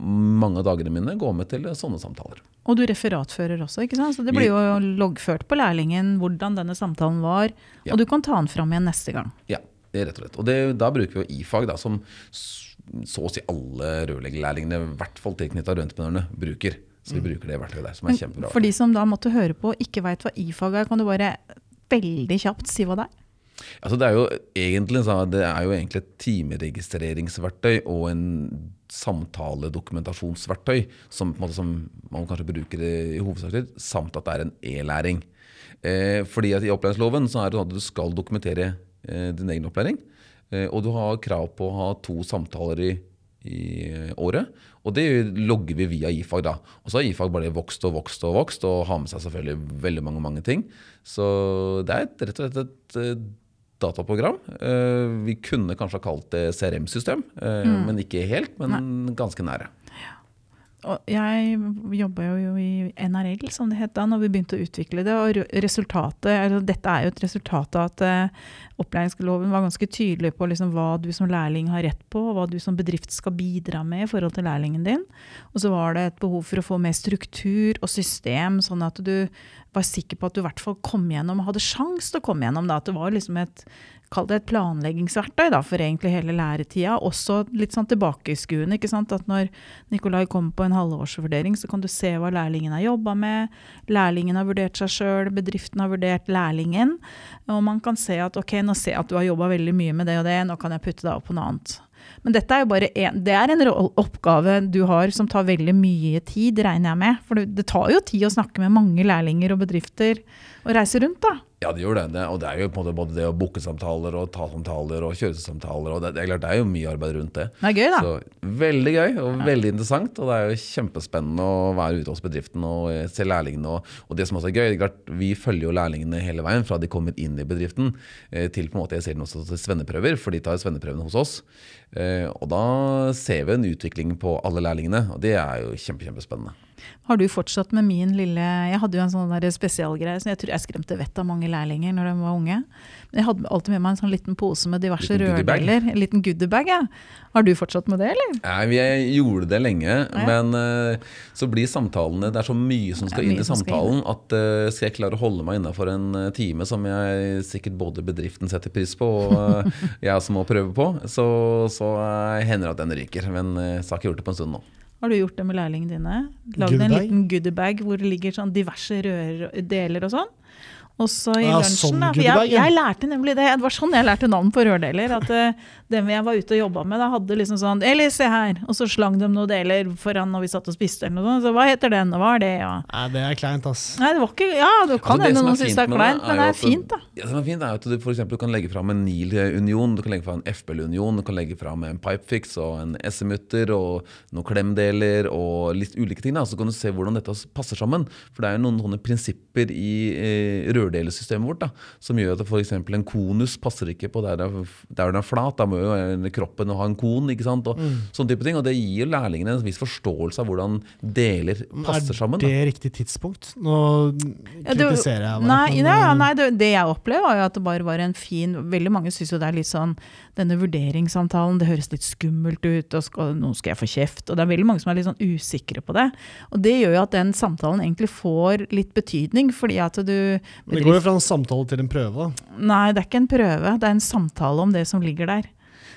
mange 0.00 0.60
av 0.62 0.66
dagene 0.68 0.92
mine 0.94 1.16
går 1.18 1.32
med 1.34 1.48
til 1.50 1.64
sånne 1.74 1.98
samtaler. 1.98 2.38
Og 2.64 2.78
du 2.78 2.84
referatfører 2.88 3.60
også, 3.64 3.82
ikke 3.84 3.98
sant? 3.98 4.16
Så 4.16 4.24
det 4.24 4.32
blir 4.36 4.46
jo 4.48 4.58
loggført 5.00 5.44
på 5.50 5.58
lærlingen 5.58 6.14
hvordan 6.22 6.54
denne 6.56 6.76
samtalen 6.78 7.18
var, 7.24 7.50
Ja. 7.84 7.92
og 7.92 7.98
du 8.00 8.06
kan 8.08 8.22
ta 8.24 8.36
den 8.38 8.48
fram 8.48 8.70
igjen 8.72 8.86
neste 8.88 9.12
gang. 9.12 9.32
Ja, 9.50 9.58
det 9.92 10.00
er 10.00 10.06
rett 10.12 10.18
og 10.20 10.24
slett. 10.24 10.38
Og 10.38 10.46
det, 10.48 10.56
da 10.78 10.90
bruker 10.94 11.20
vi 11.20 11.24
jo 11.26 11.40
IFAG, 11.42 11.66
da, 11.68 11.76
som 11.76 11.98
så 12.32 13.24
å 13.26 13.30
si 13.32 13.40
alle 13.48 14.06
rørleggerlærlingene, 14.10 14.78
i 14.80 14.96
hvert 15.00 15.18
fall 15.20 15.34
tilknytta 15.40 15.74
rørentreprenørene, 15.74 16.26
bruker. 16.36 16.78
Så 17.04 17.18
vi 17.18 17.20
bruker 17.26 17.50
det 17.50 17.58
verktøyet 17.60 17.84
der, 17.84 17.96
som 17.98 18.08
er 18.08 18.16
kjempebra. 18.16 18.50
for 18.52 18.64
de 18.64 18.70
som 18.72 18.92
da 18.94 19.04
måtte 19.04 19.32
høre 19.32 19.52
på 19.52 19.74
og 19.74 19.80
ikke 19.82 20.02
veit 20.06 20.22
hva 20.24 20.32
IFAG 20.40 20.74
er, 20.80 20.88
kan 20.88 20.98
du 20.98 21.04
bare 21.04 21.34
veldig 21.92 22.38
kjapt 22.40 22.70
si 22.70 22.86
hva 22.88 22.96
det 22.96 23.08
er? 23.10 23.23
Altså, 23.80 23.96
det, 24.00 24.06
er 24.06 24.12
jo 24.16 24.24
egentlig, 24.58 25.04
det 25.32 25.42
er 25.46 25.62
jo 25.66 25.74
egentlig 25.74 26.00
et 26.02 26.14
timeregistreringsverktøy 26.24 27.76
og 27.84 28.08
en 28.10 28.24
samtaledokumentasjonsverktøy 28.94 30.84
som, 31.12 31.34
måte, 31.40 31.56
som 31.56 31.70
man 32.12 32.26
kanskje 32.28 32.48
bruker 32.50 32.82
i 32.84 33.22
hovedsak 33.22 33.72
samt 33.80 34.16
at 34.18 34.26
det 34.26 34.34
er 34.34 34.44
en 34.44 34.54
e-læring. 34.74 35.22
Eh, 35.84 36.20
fordi 36.28 36.54
at 36.56 36.64
I 36.64 36.72
opplæringsloven 36.72 37.28
så 37.30 37.42
er 37.42 37.50
det 37.50 37.58
sånn 37.58 37.68
at 37.68 37.74
du 37.74 37.82
skal 37.82 38.14
dokumentere 38.16 38.66
eh, 39.06 39.30
din 39.36 39.50
egen 39.52 39.68
opplæring. 39.68 39.98
Eh, 40.52 40.68
og 40.70 40.84
du 40.84 40.92
har 40.94 41.20
krav 41.24 41.50
på 41.58 41.68
å 41.68 41.76
ha 41.78 41.88
to 42.04 42.22
samtaler 42.26 42.82
i, 42.84 42.92
i 43.44 43.60
eh, 43.90 44.12
året. 44.16 44.50
Og 44.84 44.92
det 44.96 45.06
logger 45.38 45.78
vi 45.78 45.88
via 45.96 46.12
IFAG. 46.12 46.44
da. 46.44 46.58
Og 46.84 46.92
så 46.92 47.00
har 47.00 47.08
IFAG 47.08 47.32
bare 47.32 47.54
vokst 47.54 47.84
og 47.88 47.96
vokst 47.98 48.26
og 48.28 48.36
vokst 48.36 48.66
og 48.68 48.84
har 48.88 49.00
med 49.00 49.12
seg 49.12 49.24
selvfølgelig 49.24 49.80
veldig 49.86 50.04
mange 50.04 50.24
mange 50.24 50.44
ting. 50.44 50.66
Så 51.04 51.24
det 51.88 51.96
er 51.96 52.08
et, 52.08 52.28
rett 52.28 52.42
og 52.44 52.52
slett 52.52 53.00
et 53.00 53.24
dataprogram. 53.84 54.40
Eh, 54.58 55.14
vi 55.28 55.38
kunne 55.44 55.76
kanskje 55.78 56.00
ha 56.00 56.04
kalt 56.08 56.28
det 56.34 56.48
CRM-system, 56.56 57.24
mm. 57.40 57.78
men 57.86 58.02
ikke 58.02 58.26
helt, 58.30 58.56
men 58.60 59.14
ganske 59.16 59.46
nære. 59.46 59.70
Jeg 61.08 61.58
jobba 61.96 62.26
jo 62.26 62.52
i 62.60 62.90
NRL, 62.92 63.46
som 63.52 63.70
det 63.70 63.78
het 63.78 63.94
da, 63.96 64.04
når 64.08 64.24
vi 64.24 64.30
begynte 64.34 64.58
å 64.58 64.64
utvikle 64.64 65.04
det. 65.06 65.14
Og 65.14 65.40
resultatet, 65.64 66.30
altså 66.32 66.60
dette 66.66 66.92
er 66.92 67.06
jo 67.06 67.12
et 67.12 67.22
resultat 67.24 67.78
av 67.80 67.88
at 67.88 68.04
uh, 68.04 68.44
opplæringsloven 68.82 69.52
var 69.54 69.64
ganske 69.64 69.88
tydelig 69.88 70.34
på 70.36 70.48
liksom 70.50 70.74
hva 70.74 70.94
du 71.00 71.10
som 71.14 71.30
lærling 71.30 71.70
har 71.72 71.86
rett 71.86 72.04
på, 72.12 72.22
og 72.30 72.38
hva 72.38 72.46
du 72.50 72.58
som 72.62 72.76
bedrift 72.76 73.14
skal 73.14 73.36
bidra 73.38 73.84
med 73.86 74.04
i 74.04 74.10
forhold 74.10 74.36
til 74.36 74.48
lærlingen 74.48 74.86
din. 74.86 75.04
Og 75.52 75.64
så 75.64 75.72
var 75.72 75.96
det 75.96 76.06
et 76.08 76.22
behov 76.22 76.44
for 76.48 76.60
å 76.60 76.66
få 76.72 76.80
mer 76.82 76.96
struktur 76.96 77.80
og 77.80 77.90
system, 77.92 78.60
sånn 78.64 78.84
at 78.84 79.00
du 79.04 79.14
var 79.74 79.86
sikker 79.86 80.18
på 80.18 80.28
at 80.28 80.36
du 80.36 80.42
i 80.42 80.46
hvert 80.46 80.62
fall 80.62 80.76
kom 80.86 81.08
gjennom 81.10 81.42
hadde 81.44 81.62
sjans 81.62 82.12
til 82.12 82.20
å 82.20 82.24
komme 82.24 82.46
gjennom. 82.46 82.68
Da. 82.70 82.78
At 82.78 82.88
det 82.88 82.96
var 82.96 83.14
liksom 83.14 83.38
et 83.40 83.64
Kall 84.14 84.28
det 84.30 84.36
et 84.38 84.46
planleggingsverktøy 84.52 85.48
da, 85.50 85.60
for 85.66 85.82
egentlig 85.82 86.12
hele 86.14 86.36
læretida. 86.36 86.96
Også 87.02 87.40
litt 87.56 87.74
sånn 87.74 87.88
tilbakeskuende. 87.90 88.78
ikke 88.78 88.90
sant? 88.90 89.12
At 89.14 89.26
når 89.30 89.50
Nikolai 89.94 90.24
kommer 90.30 90.54
på 90.54 90.66
en 90.66 90.76
halvårsvurdering, 90.76 91.56
så 91.58 91.70
kan 91.70 91.82
du 91.82 91.88
se 91.90 92.12
hva 92.20 92.30
lærlingen 92.34 92.74
har 92.76 92.84
jobba 92.84 93.16
med. 93.18 93.56
Lærlingen 93.90 94.38
har 94.38 94.46
vurdert 94.46 94.78
seg 94.78 94.92
sjøl, 94.94 95.32
bedriften 95.34 95.82
har 95.82 95.90
vurdert 95.90 96.30
lærlingen. 96.30 96.98
Og 97.50 97.64
man 97.66 97.82
kan 97.82 97.98
se 97.98 98.20
at 98.22 98.38
ok, 98.38 98.60
nå 98.62 98.76
ser 98.78 98.94
jeg 98.94 99.02
at 99.02 99.10
du 99.10 99.18
har 99.18 99.26
jobba 99.26 99.50
veldig 99.56 99.74
mye 99.74 99.96
med 99.96 100.10
det 100.10 100.20
og 100.20 100.28
det, 100.28 100.38
nå 100.46 100.58
kan 100.60 100.76
jeg 100.76 100.84
putte 100.84 101.08
deg 101.08 101.16
opp 101.16 101.26
på 101.28 101.36
noe 101.36 101.50
annet. 101.50 101.80
Men 102.24 102.34
dette 102.36 102.54
er 102.54 102.62
jo 102.62 102.70
bare 102.70 102.90
en, 103.00 103.18
det 103.24 103.34
er 103.36 103.52
en 103.52 103.64
oppgave 104.00 104.58
du 104.72 104.82
har 104.88 105.12
som 105.14 105.28
tar 105.30 105.46
veldig 105.48 105.74
mye 105.76 106.20
tid, 106.28 106.60
regner 106.64 106.92
jeg 106.92 107.00
med. 107.00 107.20
For 107.26 107.40
det, 107.40 107.66
tar 107.70 107.92
jo 107.92 108.02
tid 108.04 108.28
å 108.28 108.32
snakke 108.36 108.62
med 108.62 108.74
mange 108.76 109.06
lærlinger 109.06 109.54
og 109.54 109.64
bedrifter 109.64 110.20
og 110.64 110.74
reise 110.76 111.02
rundt, 111.02 111.20
da. 111.24 111.36
Ja, 111.64 111.72
det 111.74 111.84
gjør 111.84 111.96
det. 111.98 112.24
Og 112.28 112.38
det 112.42 112.50
er 112.50 112.62
jo 112.64 112.70
på 112.70 112.82
en 112.82 112.84
måte 112.84 112.96
både 112.96 113.16
det 113.16 113.26
å 113.28 113.34
booke 113.36 113.62
samtaler 113.62 114.16
og 114.20 114.30
ta 114.34 114.46
samtaler 114.52 115.06
og 115.06 115.16
kjøre 115.18 115.38
samtaler. 115.40 115.96
Og 115.96 116.02
det, 116.04 116.12
det 116.16 116.24
er 116.24 116.30
klart 116.32 116.44
det 116.44 116.50
er 116.52 116.60
jo 116.60 116.68
mye 116.68 116.90
arbeid 116.92 117.16
rundt 117.16 117.38
det. 117.38 117.46
Det 117.60 117.70
er 117.70 117.78
gøy, 117.78 117.90
da. 117.94 118.00
Så 118.04 118.50
veldig 118.64 118.94
gøy 118.94 119.20
og 119.22 119.44
veldig 119.48 119.72
interessant. 119.74 120.20
Og 120.20 120.30
det 120.30 120.36
er 120.36 120.50
jo 120.50 120.58
kjempespennende 120.64 121.46
å 121.54 121.70
være 121.78 122.02
ute 122.02 122.14
hos 122.14 122.24
bedriften 122.24 122.66
og 122.68 122.90
eh, 122.92 123.06
se 123.12 123.26
lærlingene. 123.26 123.76
Og, 123.76 123.94
og 124.08 124.20
det 124.20 124.28
som 124.28 124.40
også 124.40 124.50
er 124.50 124.56
gøy, 124.58 124.66
det 124.66 124.76
er 124.76 124.82
klart, 124.84 125.14
vi 125.22 125.30
følger 125.38 125.68
jo 125.68 125.76
lærlingene 125.78 126.22
hele 126.24 126.44
veien 126.46 126.66
fra 126.68 126.80
de 126.82 126.90
kommer 126.92 127.16
inn 127.20 127.38
i 127.40 127.48
bedriften 127.48 127.94
eh, 128.30 128.50
til 128.52 128.68
på 128.68 128.78
en 128.78 128.84
måte 128.84 128.98
jeg 128.98 129.08
ser 129.08 129.18
den 129.18 129.24
også 129.24 129.46
til 129.48 129.60
svenneprøver, 129.60 130.18
for 130.20 130.34
de 130.34 130.42
tar 130.44 130.60
svenneprøvene 130.60 131.08
hos 131.08 131.16
oss. 131.18 131.38
Eh, 131.96 132.28
og 132.28 132.50
da 132.52 132.64
ser 133.16 133.48
vi 133.48 133.56
en 133.56 133.66
utvikling 133.70 134.14
på 134.20 134.38
alle 134.44 134.64
lærlingene, 134.64 135.06
og 135.14 135.24
det 135.24 135.36
er 135.38 135.64
jo 135.64 135.74
kjempe, 135.78 136.06
kjempespennende. 136.08 136.54
Har 137.08 137.20
du 137.20 137.26
fortsatt 137.28 137.72
med 137.76 137.86
min 137.88 138.14
lille 138.16 138.44
Jeg 138.70 138.80
hadde 138.82 138.98
jo 138.98 139.04
en 139.04 139.12
sånn 139.12 139.32
der 139.34 139.48
spesialgreie 139.54 140.20
som 140.22 140.32
jeg 140.32 140.40
tror 140.42 140.54
jeg 140.54 140.64
skremte 140.64 140.98
vettet 141.00 141.22
av 141.22 141.28
mange 141.28 141.50
lærlinger 141.50 141.94
når 141.96 142.10
de 142.10 142.14
var 142.22 142.38
unge. 142.38 142.60
Men 143.10 143.20
jeg 143.20 143.28
hadde 143.28 143.50
alltid 143.54 143.76
med 143.76 143.84
meg 143.84 143.94
en 143.94 144.02
sånn 144.02 144.14
liten 144.14 144.38
pose 144.38 144.70
med 144.72 144.84
diverse 144.84 145.18
rørdeler. 145.20 145.90
En 145.92 146.00
liten 146.00 146.24
goodiebag, 146.24 146.70
ja. 146.70 146.80
Har 147.34 147.42
du 147.42 147.50
fortsatt 147.58 147.88
med 147.90 147.98
det, 148.02 148.12
eller? 148.14 148.34
Nei, 148.44 148.76
jeg 148.76 149.06
gjorde 149.18 149.50
det 149.50 149.60
lenge, 149.62 149.94
Ja. 150.04 150.24
men 150.28 150.54
uh, 150.54 150.98
så 151.34 151.48
blir 151.50 151.66
samtalene 151.66 152.28
Det 152.32 152.38
er 152.40 152.46
så 152.46 152.54
mye 152.54 152.94
som 152.94 153.08
skal 153.10 153.24
ja, 153.24 153.32
inn 153.32 153.40
i 153.42 153.46
samtalen 153.46 153.64
samtalen 153.64 154.02
at 154.10 154.34
uh, 154.34 154.70
skal 154.72 154.88
jeg 154.88 154.96
klare 154.98 155.18
å 155.18 155.20
holde 155.20 155.44
meg 155.46 155.60
innafor 155.60 155.90
en 155.92 156.14
eh, 156.18 156.30
time 156.34 156.66
som 156.68 156.84
jeg 156.88 157.42
sikkert 157.46 157.78
både 157.80 158.04
bedriften 158.06 158.50
setter 158.50 158.72
pris 158.74 158.94
på, 158.98 159.06
og 159.06 159.34
uh, 159.34 159.84
jeg 160.04 160.24
som 160.24 160.38
må 160.38 160.44
prøve 160.48 160.72
på, 160.74 160.88
så, 161.10 161.26
så 161.72 161.94
hender 162.44 162.70
det 162.70 162.74
at 162.74 162.82
den 162.84 162.96
ryker. 163.00 163.28
Men 163.32 163.54
uh, 163.56 163.82
så 163.82 163.94
har 163.94 163.98
jeg 163.98 164.04
ikke 164.04 164.10
gjort 164.12 164.22
det 164.22 164.28
på 164.28 164.34
en 164.34 164.40
stund 164.40 164.56
nå. 164.56 164.62
Har 165.04 165.12
du 165.12 165.18
gjort 165.18 165.36
det 165.36 165.44
med 165.44 165.58
lærlingene 165.58 165.98
dine? 165.98 166.20
Lagd 166.56 166.80
en 166.80 166.94
liten 166.96 167.26
goodiebag 167.28 167.82
hvor 167.84 168.00
det 168.00 168.08
ligger 168.08 168.32
sånn 168.32 168.54
diverse 168.54 169.02
rørdeler 169.04 170.06
og 170.08 170.14
sånn? 170.14 170.30
Og 170.94 171.10
så 171.10 171.34
i 171.40 171.42
Ja, 171.44 171.58
lunsjen, 171.58 171.76
sånn 171.90 172.04
da. 172.06 172.12
Jeg, 172.16 172.52
jeg 172.54 172.72
lærte 172.72 173.08
nemlig 173.10 173.34
det. 173.34 173.48
Det 173.50 173.64
var 173.66 173.74
sånn 173.74 173.96
jeg 173.98 174.06
lærte 174.06 174.30
navn 174.30 174.52
på 174.54 174.64
rørdeler. 174.64 175.12
At 175.16 175.28
uh, 175.28 175.72
dem 175.92 176.08
jeg 176.08 176.24
var 176.24 176.34
ute 176.40 176.54
og 176.56 176.60
jobba 176.62 176.82
med, 176.88 176.98
da 177.02 177.10
hadde 177.12 177.36
liksom 177.36 177.58
sånn 177.60 177.82
Eller 177.84 178.08
se 178.10 178.24
her! 178.30 178.60
Og 178.68 178.74
så 178.78 178.86
slang 178.88 179.18
de 179.20 179.28
noen 179.28 179.48
deler 179.50 179.90
foran 180.00 180.30
når 180.32 180.44
vi 180.46 180.48
satt 180.54 180.68
og 180.70 180.74
spiste 180.76 181.06
eller 181.06 181.18
noe 181.20 181.34
sånt. 181.36 181.44
Så 181.44 181.52
hva 181.54 181.66
heter 181.68 181.92
den, 181.92 182.12
og 182.16 182.22
hva 182.22 182.30
er 182.38 182.42
det, 182.44 182.52
ja. 182.62 182.70
Nei, 182.88 183.02
det 183.12 183.24
er 183.28 183.36
kleint, 183.38 183.66
ass. 183.68 183.82
Nei, 184.00 184.12
det 184.16 184.22
var 184.22 184.32
ikke 184.32 184.48
Ja, 184.54 184.70
det 184.88 184.96
kan 185.04 185.20
Altså, 185.20 185.26
hende 185.28 185.42
er 185.42 185.44
noen 185.44 185.58
syns 185.60 185.76
det 185.76 185.84
er 185.84 185.92
kleint, 185.92 186.24
men 186.24 186.40
det 186.40 186.46
er 186.48 186.56
fint, 186.58 186.86
da. 186.94 187.00
Ja, 187.14 187.22
det 187.24 187.30
som 187.30 187.38
er 187.42 187.46
fint 187.50 187.62
er 187.68 187.76
at 187.78 187.88
Du 187.90 187.94
eksempel 188.14 188.40
kan 188.40 188.52
legge 188.54 188.70
fram 188.72 188.90
en 188.94 189.04
NIL-union, 189.04 189.94
du 189.98 190.02
kan 190.04 190.14
legge 190.14 190.24
fram 190.26 190.40
en 190.42 190.54
FBL-union, 190.54 191.20
du 191.20 191.22
kan 191.26 191.36
legge 191.36 191.56
fram 191.60 191.84
en 191.84 191.98
pipefix 192.02 192.56
og 192.62 192.78
en 192.80 192.96
SM-mutter 193.04 193.70
og 193.74 194.08
noen 194.34 194.46
klemdeler 194.48 195.28
og 195.30 195.74
litt 195.78 195.96
ulike 196.00 196.22
ting. 196.24 196.34
Da. 196.36 196.44
Så 196.48 196.56
kan 196.58 196.70
du 196.70 196.74
se 196.74 196.90
hvordan 196.94 197.18
dette 197.18 197.34
passer 197.54 197.78
sammen. 197.78 198.06
For 198.32 198.44
det 198.44 198.50
er 198.50 198.58
jo 198.58 198.64
noen 198.66 198.80
sånne 198.82 199.00
prinsipper 199.04 199.70
i 199.74 199.92
eh, 200.16 200.72
rørdelesystemet 200.74 201.48
vårt 201.48 201.62
da, 201.66 201.70
som 202.02 202.18
gjør 202.20 202.38
at 202.38 202.44
f.eks. 202.48 202.72
en 202.78 203.06
konus 203.06 203.56
passer 203.60 203.90
ikke 203.92 204.10
på 204.14 204.22
der, 204.24 204.42
er- 204.44 204.74
der 204.88 205.12
den 205.12 205.20
er 205.20 205.26
flat. 205.26 205.56
Da 205.60 205.66
må 205.74 205.82
jo 205.82 205.90
ha 205.94 206.32
kroppen 206.38 206.72
ha 206.78 206.86
en 206.88 206.96
kon. 206.98 207.28
ikke 207.34 207.44
sant? 207.46 207.66
Og 207.68 207.78
sånne 208.14 208.30
type 208.32 208.46
ting. 208.46 208.56
Og 208.60 208.64
det 208.66 208.76
gir 208.78 209.02
jo 209.04 209.10
lærlingene 209.12 209.58
en 209.58 209.64
viss 209.66 209.80
forståelse 209.82 210.40
av 210.40 210.48
hvordan 210.48 210.78
deler 211.02 211.60
passer 211.84 212.14
sammen. 212.16 212.38
Er 212.40 212.46
Da. 212.46 212.52
det 212.54 212.66
riktig 212.72 212.92
tidspunkt? 213.02 213.52
Nå 213.58 213.76
kritiserer 214.64 215.24
jeg 215.26 215.40
bare. 215.42 215.48
Nei, 215.48 215.70
men, 215.76 215.84
nei, 215.88 215.98
ja, 216.00 216.12
nei 216.18 216.30
det, 216.38 216.48
det 216.60 216.70
jeg 216.74 216.90
opplever, 216.90 217.24
var 217.24 217.38
jo 217.40 217.46
at 217.48 217.56
det 217.58 217.62
bare 217.64 217.86
var 217.86 218.02
en 218.04 218.14
fin 218.16 218.54
Veldig 218.74 218.90
mange 218.92 219.10
syns 219.14 219.32
jo 219.32 219.38
det 219.40 219.48
er 219.48 219.56
litt 219.56 219.68
sånn 219.68 219.94
Denne 220.38 220.56
vurderingssamtalen, 220.60 221.58
det 221.60 221.68
høres 221.68 221.90
litt 221.92 222.04
skummelt 222.04 222.64
ut, 222.66 222.94
og 222.98 223.04
skal, 223.06 223.34
nå 223.38 223.52
skal 223.54 223.70
jeg 223.74 223.78
få 223.80 223.86
kjeft. 223.92 224.24
Og 224.30 224.36
det 224.38 224.42
er 224.44 224.50
veldig 224.50 224.66
mange 224.66 224.82
som 224.82 224.90
er 224.90 224.98
litt 224.98 225.06
sånn 225.06 225.20
usikre 225.22 225.82
på 225.84 225.94
det. 225.94 226.08
Og 226.50 226.58
det 226.64 226.72
gjør 226.80 226.96
jo 226.96 227.02
at 227.04 227.14
den 227.14 227.30
samtalen 227.38 227.84
egentlig 227.84 228.10
får 228.10 228.64
litt 228.74 228.90
betydning, 228.98 229.52
fordi 229.54 229.78
at 229.84 230.00
du 230.02 230.14
Men 230.66 230.74
det 230.74 230.82
går 230.82 230.98
jo 230.98 231.04
fra 231.06 231.14
en 231.14 231.22
samtale 231.22 231.68
til 231.70 231.84
en 231.84 231.90
prøve. 231.92 232.26
da. 232.34 232.56
Nei, 232.58 232.86
det 232.92 233.04
er 233.04 233.06
ikke 233.08 233.22
en 233.22 233.30
prøve, 233.30 233.76
det 233.78 233.86
er 233.88 233.94
en 233.94 234.02
samtale 234.10 234.66
om 234.66 234.74
det 234.74 234.86
som 234.90 235.04
ligger 235.06 235.30
der. 235.30 235.46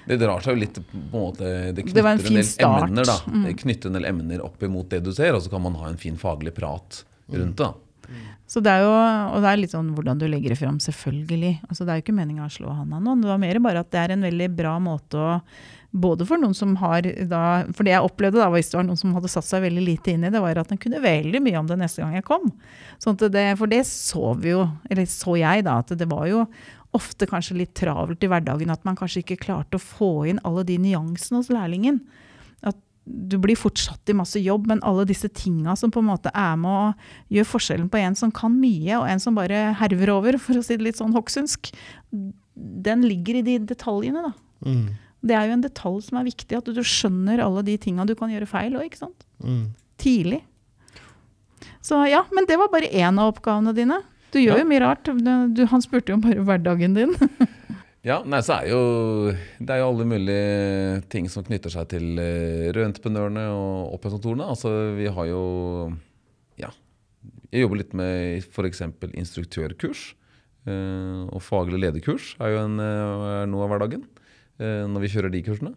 Det 0.07 0.17
drar 0.21 0.43
seg 0.43 0.55
jo 0.55 0.61
litt 0.61 0.77
på 0.79 0.97
en 0.97 1.09
måte, 1.11 1.49
Det 1.75 1.83
Det 1.85 2.03
en 2.03 2.17
knytter 2.17 2.29
en 2.29 2.39
del 2.39 2.47
start. 2.47 2.87
emner 2.87 3.09
da 3.09 3.17
Mm. 3.27 3.43
Det 3.43 3.57
knytter 3.59 3.89
en 3.89 3.93
del 3.99 4.05
emner 4.05 4.45
opp 4.45 4.63
imot 4.63 4.89
det 4.89 5.03
du 5.03 5.11
ser, 5.13 5.35
og 5.35 5.41
så 5.43 5.49
kan 5.51 5.61
man 5.61 5.75
ha 5.75 5.89
en 5.89 5.97
fin 5.97 6.17
faglig 6.17 6.53
prat 6.55 7.03
rundt 7.27 7.57
det. 7.57 7.73
Mm. 8.07 8.27
Så 8.47 8.61
det 8.63 8.71
er 8.71 8.85
jo, 8.85 8.91
og 9.35 9.41
det 9.43 9.49
er 9.51 9.57
litt 9.59 9.73
sånn 9.75 9.89
hvordan 9.93 10.19
du 10.21 10.27
legger 10.31 10.53
det 10.53 10.59
fram, 10.61 10.77
selvfølgelig. 10.79 11.57
Altså, 11.67 11.83
det 11.83 11.91
er 11.91 11.99
jo 11.99 12.05
ikke 12.05 12.15
meninga 12.15 12.45
å 12.45 12.53
slå 12.53 12.71
han 12.71 12.93
av 12.93 13.01
noen. 13.03 13.21
Det 13.21 13.27
var 13.27 13.41
mer 13.41 13.59
bare 13.59 13.83
at 13.83 13.91
det 13.91 13.99
er 13.99 14.15
en 14.15 14.23
veldig 14.23 14.47
bra 14.55 14.77
måte 14.79 15.19
å 15.19 15.41
både 15.91 16.25
for 16.27 16.39
noen 16.41 16.55
som 16.55 16.75
har 16.81 17.05
da, 17.29 17.41
For 17.73 17.87
det 17.87 17.93
jeg 17.93 18.05
opplevde 18.05 18.41
da, 18.41 18.49
hvis 18.53 18.71
det 18.71 18.79
var 18.79 18.87
noen 18.89 18.99
som 18.99 19.13
hadde 19.15 19.31
satt 19.31 19.47
seg 19.47 19.63
veldig 19.63 19.83
lite 19.85 20.13
inn 20.13 20.25
i 20.27 20.31
det, 20.33 20.41
var 20.43 20.59
at 20.59 20.71
en 20.73 20.81
kunne 20.81 21.01
veldig 21.03 21.41
mye 21.43 21.61
om 21.61 21.69
det 21.69 21.79
neste 21.79 22.03
gang 22.03 22.17
jeg 22.17 22.27
kom. 22.27 22.49
Sånn 23.03 23.17
det, 23.33 23.45
for 23.59 23.71
det 23.71 23.83
så 23.89 24.33
vi 24.37 24.53
jo, 24.53 24.65
eller 24.89 25.07
så 25.09 25.37
jeg 25.39 25.65
da, 25.67 25.79
at 25.83 25.95
det 25.97 26.09
var 26.11 26.27
jo 26.29 26.43
ofte 26.97 27.27
kanskje 27.29 27.59
litt 27.61 27.75
travelt 27.77 28.23
i 28.23 28.29
hverdagen 28.31 28.73
at 28.73 28.83
man 28.87 28.97
kanskje 28.97 29.23
ikke 29.23 29.39
klarte 29.45 29.79
å 29.79 29.83
få 29.83 30.11
inn 30.31 30.41
alle 30.47 30.65
de 30.67 30.79
nyansene 30.81 31.41
hos 31.41 31.51
lærlingen. 31.53 32.01
At 32.65 32.77
du 33.07 33.37
blir 33.41 33.59
fortsatt 33.59 34.11
i 34.11 34.17
masse 34.17 34.41
jobb, 34.43 34.67
men 34.71 34.83
alle 34.87 35.05
disse 35.07 35.29
tinga 35.31 35.77
som 35.79 35.93
på 35.93 36.01
en 36.03 36.09
måte 36.09 36.33
er 36.33 36.57
med 36.59 36.73
og 36.91 37.33
gjør 37.37 37.49
forskjellen 37.53 37.91
på 37.93 38.01
en 38.01 38.17
som 38.19 38.33
kan 38.35 38.53
mye, 38.57 38.97
og 38.97 39.07
en 39.07 39.23
som 39.23 39.37
bare 39.37 39.69
herver 39.79 40.11
over, 40.15 40.39
for 40.41 40.59
å 40.59 40.65
si 40.65 40.75
det 40.75 40.89
litt 40.89 40.99
sånn 40.99 41.15
hoksunsk, 41.15 41.71
den 42.57 43.05
ligger 43.07 43.39
i 43.39 43.45
de 43.45 43.59
detaljene, 43.69 44.27
da. 44.29 44.33
Mm. 44.65 44.87
Det 45.27 45.35
er 45.37 45.47
jo 45.47 45.55
en 45.55 45.63
detalj 45.63 46.03
som 46.07 46.19
er 46.19 46.27
viktig, 46.27 46.59
at 46.59 46.69
du 46.73 46.83
skjønner 46.85 47.41
alle 47.43 47.63
de 47.65 47.77
tinga 47.81 48.05
du 48.07 48.13
kan 48.17 48.31
gjøre 48.31 48.49
feil 48.49 48.77
òg, 48.77 48.89
ikke 48.89 49.05
sant. 49.05 49.25
Mm. 49.43 49.65
Tidlig. 50.01 50.43
Så 51.81 52.03
ja, 52.09 52.23
men 52.35 52.47
det 52.49 52.57
var 52.59 52.71
bare 52.73 52.91
én 52.91 53.17
av 53.21 53.33
oppgavene 53.33 53.73
dine. 53.75 54.01
Du 54.33 54.39
gjør 54.41 54.57
Ja. 54.57 54.63
jo 54.63 54.67
mye 54.69 54.81
rart. 54.83 55.07
Du, 55.55 55.61
han 55.71 55.81
spurte 55.83 56.11
jo 56.11 56.17
om 56.19 56.25
bare 56.25 56.43
hverdagen 56.43 56.97
din. 56.97 57.15
Ja, 58.07 58.21
nei, 58.23 58.37
så 58.45 58.53
er 58.61 58.69
jo 58.69 58.77
Det 59.59 59.73
er 59.73 59.81
jo 59.81 59.87
alle 59.89 60.05
mulige 60.07 60.99
ting 61.11 61.25
som 61.27 61.43
knytter 61.43 61.73
seg 61.73 61.89
til 61.91 62.05
uh, 62.15 62.69
rødentreprenørene 62.71 63.41
og 63.51 63.97
opplæringskontorene. 63.97 64.45
Altså, 64.47 64.69
vi 64.95 65.09
har 65.11 65.25
jo 65.27 65.41
Ja. 66.61 66.69
Jeg 67.51 67.65
jobber 67.65 67.81
litt 67.81 67.91
med 67.97 68.45
f.eks. 68.45 68.81
instruktørkurs. 69.11 70.13
eh, 70.67 71.23
og 71.31 71.41
faglig 71.43 71.79
lederkurs 71.79 72.35
er 72.43 72.53
jo 72.53 72.61
en, 72.65 72.79
eh, 72.79 73.41
er 73.41 73.45
noe 73.51 73.63
av 73.65 73.69
hverdagen 73.73 74.01
eh, 74.59 74.83
når 74.87 75.03
vi 75.03 75.11
kjører 75.13 75.31
de 75.31 75.43
kursene. 75.43 75.73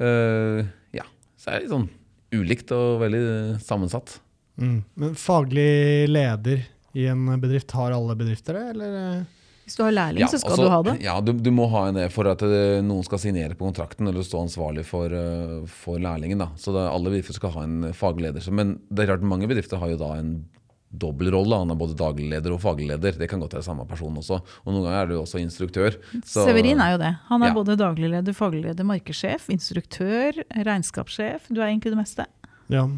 Eh, 0.00 0.64
ja, 0.96 1.04
så 1.36 1.50
er 1.50 1.58
det 1.58 1.62
litt 1.66 1.74
sånn 1.74 1.88
ulikt 2.32 2.72
og 2.76 3.00
veldig 3.02 3.22
sammensatt. 3.64 4.18
Mm. 4.60 4.82
Men 5.00 5.14
faglig 5.20 6.08
leder 6.12 6.64
i 6.94 7.06
en 7.06 7.26
bedrift, 7.40 7.70
har 7.76 7.92
alle 7.92 8.14
bedrifter 8.16 8.54
det, 8.54 8.62
eller? 8.74 9.26
Hvis 9.68 9.76
du 9.76 9.82
har 9.84 9.92
lærling, 9.92 10.24
så 10.32 10.38
skal 10.40 10.54
altså, 10.54 10.64
du 10.64 10.70
ha 10.72 10.82
det. 10.86 10.94
Ja, 11.04 11.20
du, 11.20 11.32
du 11.32 11.50
må 11.52 11.66
ha 11.68 11.88
en 11.90 11.94
det 12.00 12.06
for 12.14 12.24
at 12.30 12.40
eh, 12.46 12.78
noen 12.80 13.04
skal 13.04 13.18
signere 13.20 13.52
på 13.54 13.66
kontrakten 13.68 14.08
eller 14.08 14.24
stå 14.24 14.40
ansvarlig 14.46 14.86
for, 14.88 15.12
eh, 15.12 15.66
for 15.68 16.00
lærlingen. 16.00 16.38
Da. 16.40 16.46
Så 16.56 16.72
det, 16.72 16.86
alle 16.88 17.10
bedrifter 17.12 17.36
skal 17.36 17.52
ha 17.52 17.64
en 17.66 17.90
fagleder. 17.92 18.40
Men 18.50 18.78
det 18.88 19.04
er 19.04 19.10
klart 19.12 19.26
mange 19.28 19.46
bedrifter 19.50 19.76
har 19.82 19.92
jo 19.92 19.98
da 20.00 20.14
en 20.16 20.46
dobbeltrolle. 20.88 21.58
Han 21.60 21.74
er 21.74 21.76
både 21.76 21.98
daglig 22.00 22.30
leder 22.30 22.54
og 22.56 22.62
faglig 22.64 22.86
leder. 22.88 23.18
Det 23.20 23.28
kan 23.28 23.42
godt 23.44 23.58
være 23.58 23.66
samme 23.66 23.84
person 23.90 24.16
også. 24.16 24.38
Og 24.64 24.72
noen 24.72 24.86
ganger 24.86 25.02
er 25.02 25.10
du 25.12 25.18
også 25.20 25.42
instruktør. 25.42 25.98
Så- 26.24 26.46
Severin 26.48 26.80
er 26.80 26.94
jo 26.94 27.02
det. 27.04 27.12
Han 27.28 27.42
er 27.44 27.48
Ja. 27.52 27.54
både 27.60 27.76
daglig 27.76 28.08
leder, 28.08 28.32
faglig 28.32 28.64
leder, 28.70 28.84
markedssjef, 28.88 29.50
instruktør, 29.52 30.32
regnskapssjef. 30.64 31.52
Du 31.52 31.60
er 31.60 31.68
egentlig 31.68 31.92
det 31.92 32.00
meste. 32.00 32.24
Ja. 32.72 32.88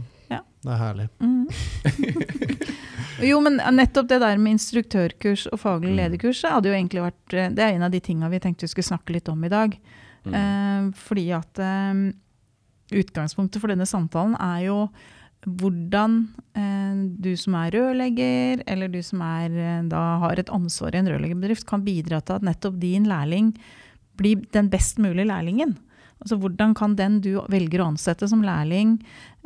Det 0.60 0.72
er 0.74 0.80
herlig. 0.80 1.08
Jo, 3.20 3.36
men 3.44 3.58
nettopp 3.76 4.06
det 4.08 4.16
der 4.22 4.38
med 4.40 4.54
instruktørkurs 4.56 5.42
og 5.52 5.60
faglig 5.60 5.90
Mm. 5.92 5.98
lederkurs 5.98 6.40
det 6.40 6.50
hadde 6.54 6.70
jo 6.70 6.76
egentlig 6.76 7.02
vært 7.04 7.34
eh, 7.36 7.50
Det 7.52 7.64
er 7.64 7.74
en 7.74 7.82
av 7.84 7.90
de 7.92 8.00
tinga 8.00 8.30
vi 8.32 8.40
tenkte 8.40 8.64
vi 8.64 8.72
skulle 8.72 8.88
snakke 8.88 9.12
litt 9.12 9.28
om 9.28 9.44
i 9.44 9.50
dag. 9.52 9.74
Mm. 10.24 10.34
Eh, 10.40 10.86
fordi 10.96 11.26
at 11.36 11.60
eh, 11.60 12.00
utgangspunktet 12.96 13.60
for 13.60 13.68
denne 13.68 13.84
samtalen 13.88 14.36
er 14.40 14.64
jo 14.70 14.78
hvordan 15.44 16.16
eh, 16.56 16.96
du 17.20 17.30
som 17.36 17.54
er 17.60 17.72
rørlegger, 17.76 18.64
eller 18.68 18.88
du 18.92 19.00
som 19.04 19.20
er, 19.24 19.52
eh, 19.52 19.82
da 19.88 20.00
har 20.24 20.40
et 20.40 20.52
ansvar 20.52 20.94
i 20.94 21.00
en 21.00 21.08
rørleggerbedrift, 21.12 21.66
kan 21.68 21.84
bidra 21.84 22.20
til 22.20 22.40
at 22.40 22.42
nettopp 22.48 22.80
din 22.80 23.04
lærling 23.08 23.52
blir 24.20 24.42
den 24.52 24.68
best 24.72 24.98
mulige 25.00 25.28
lærlingen. 25.28 25.76
Altså 26.20 26.36
Hvordan 26.40 26.74
kan 26.76 26.94
den 26.98 27.20
du 27.24 27.32
velger 27.52 27.80
å 27.80 27.90
ansette 27.94 28.28
som 28.28 28.42
lærling, 28.44 28.98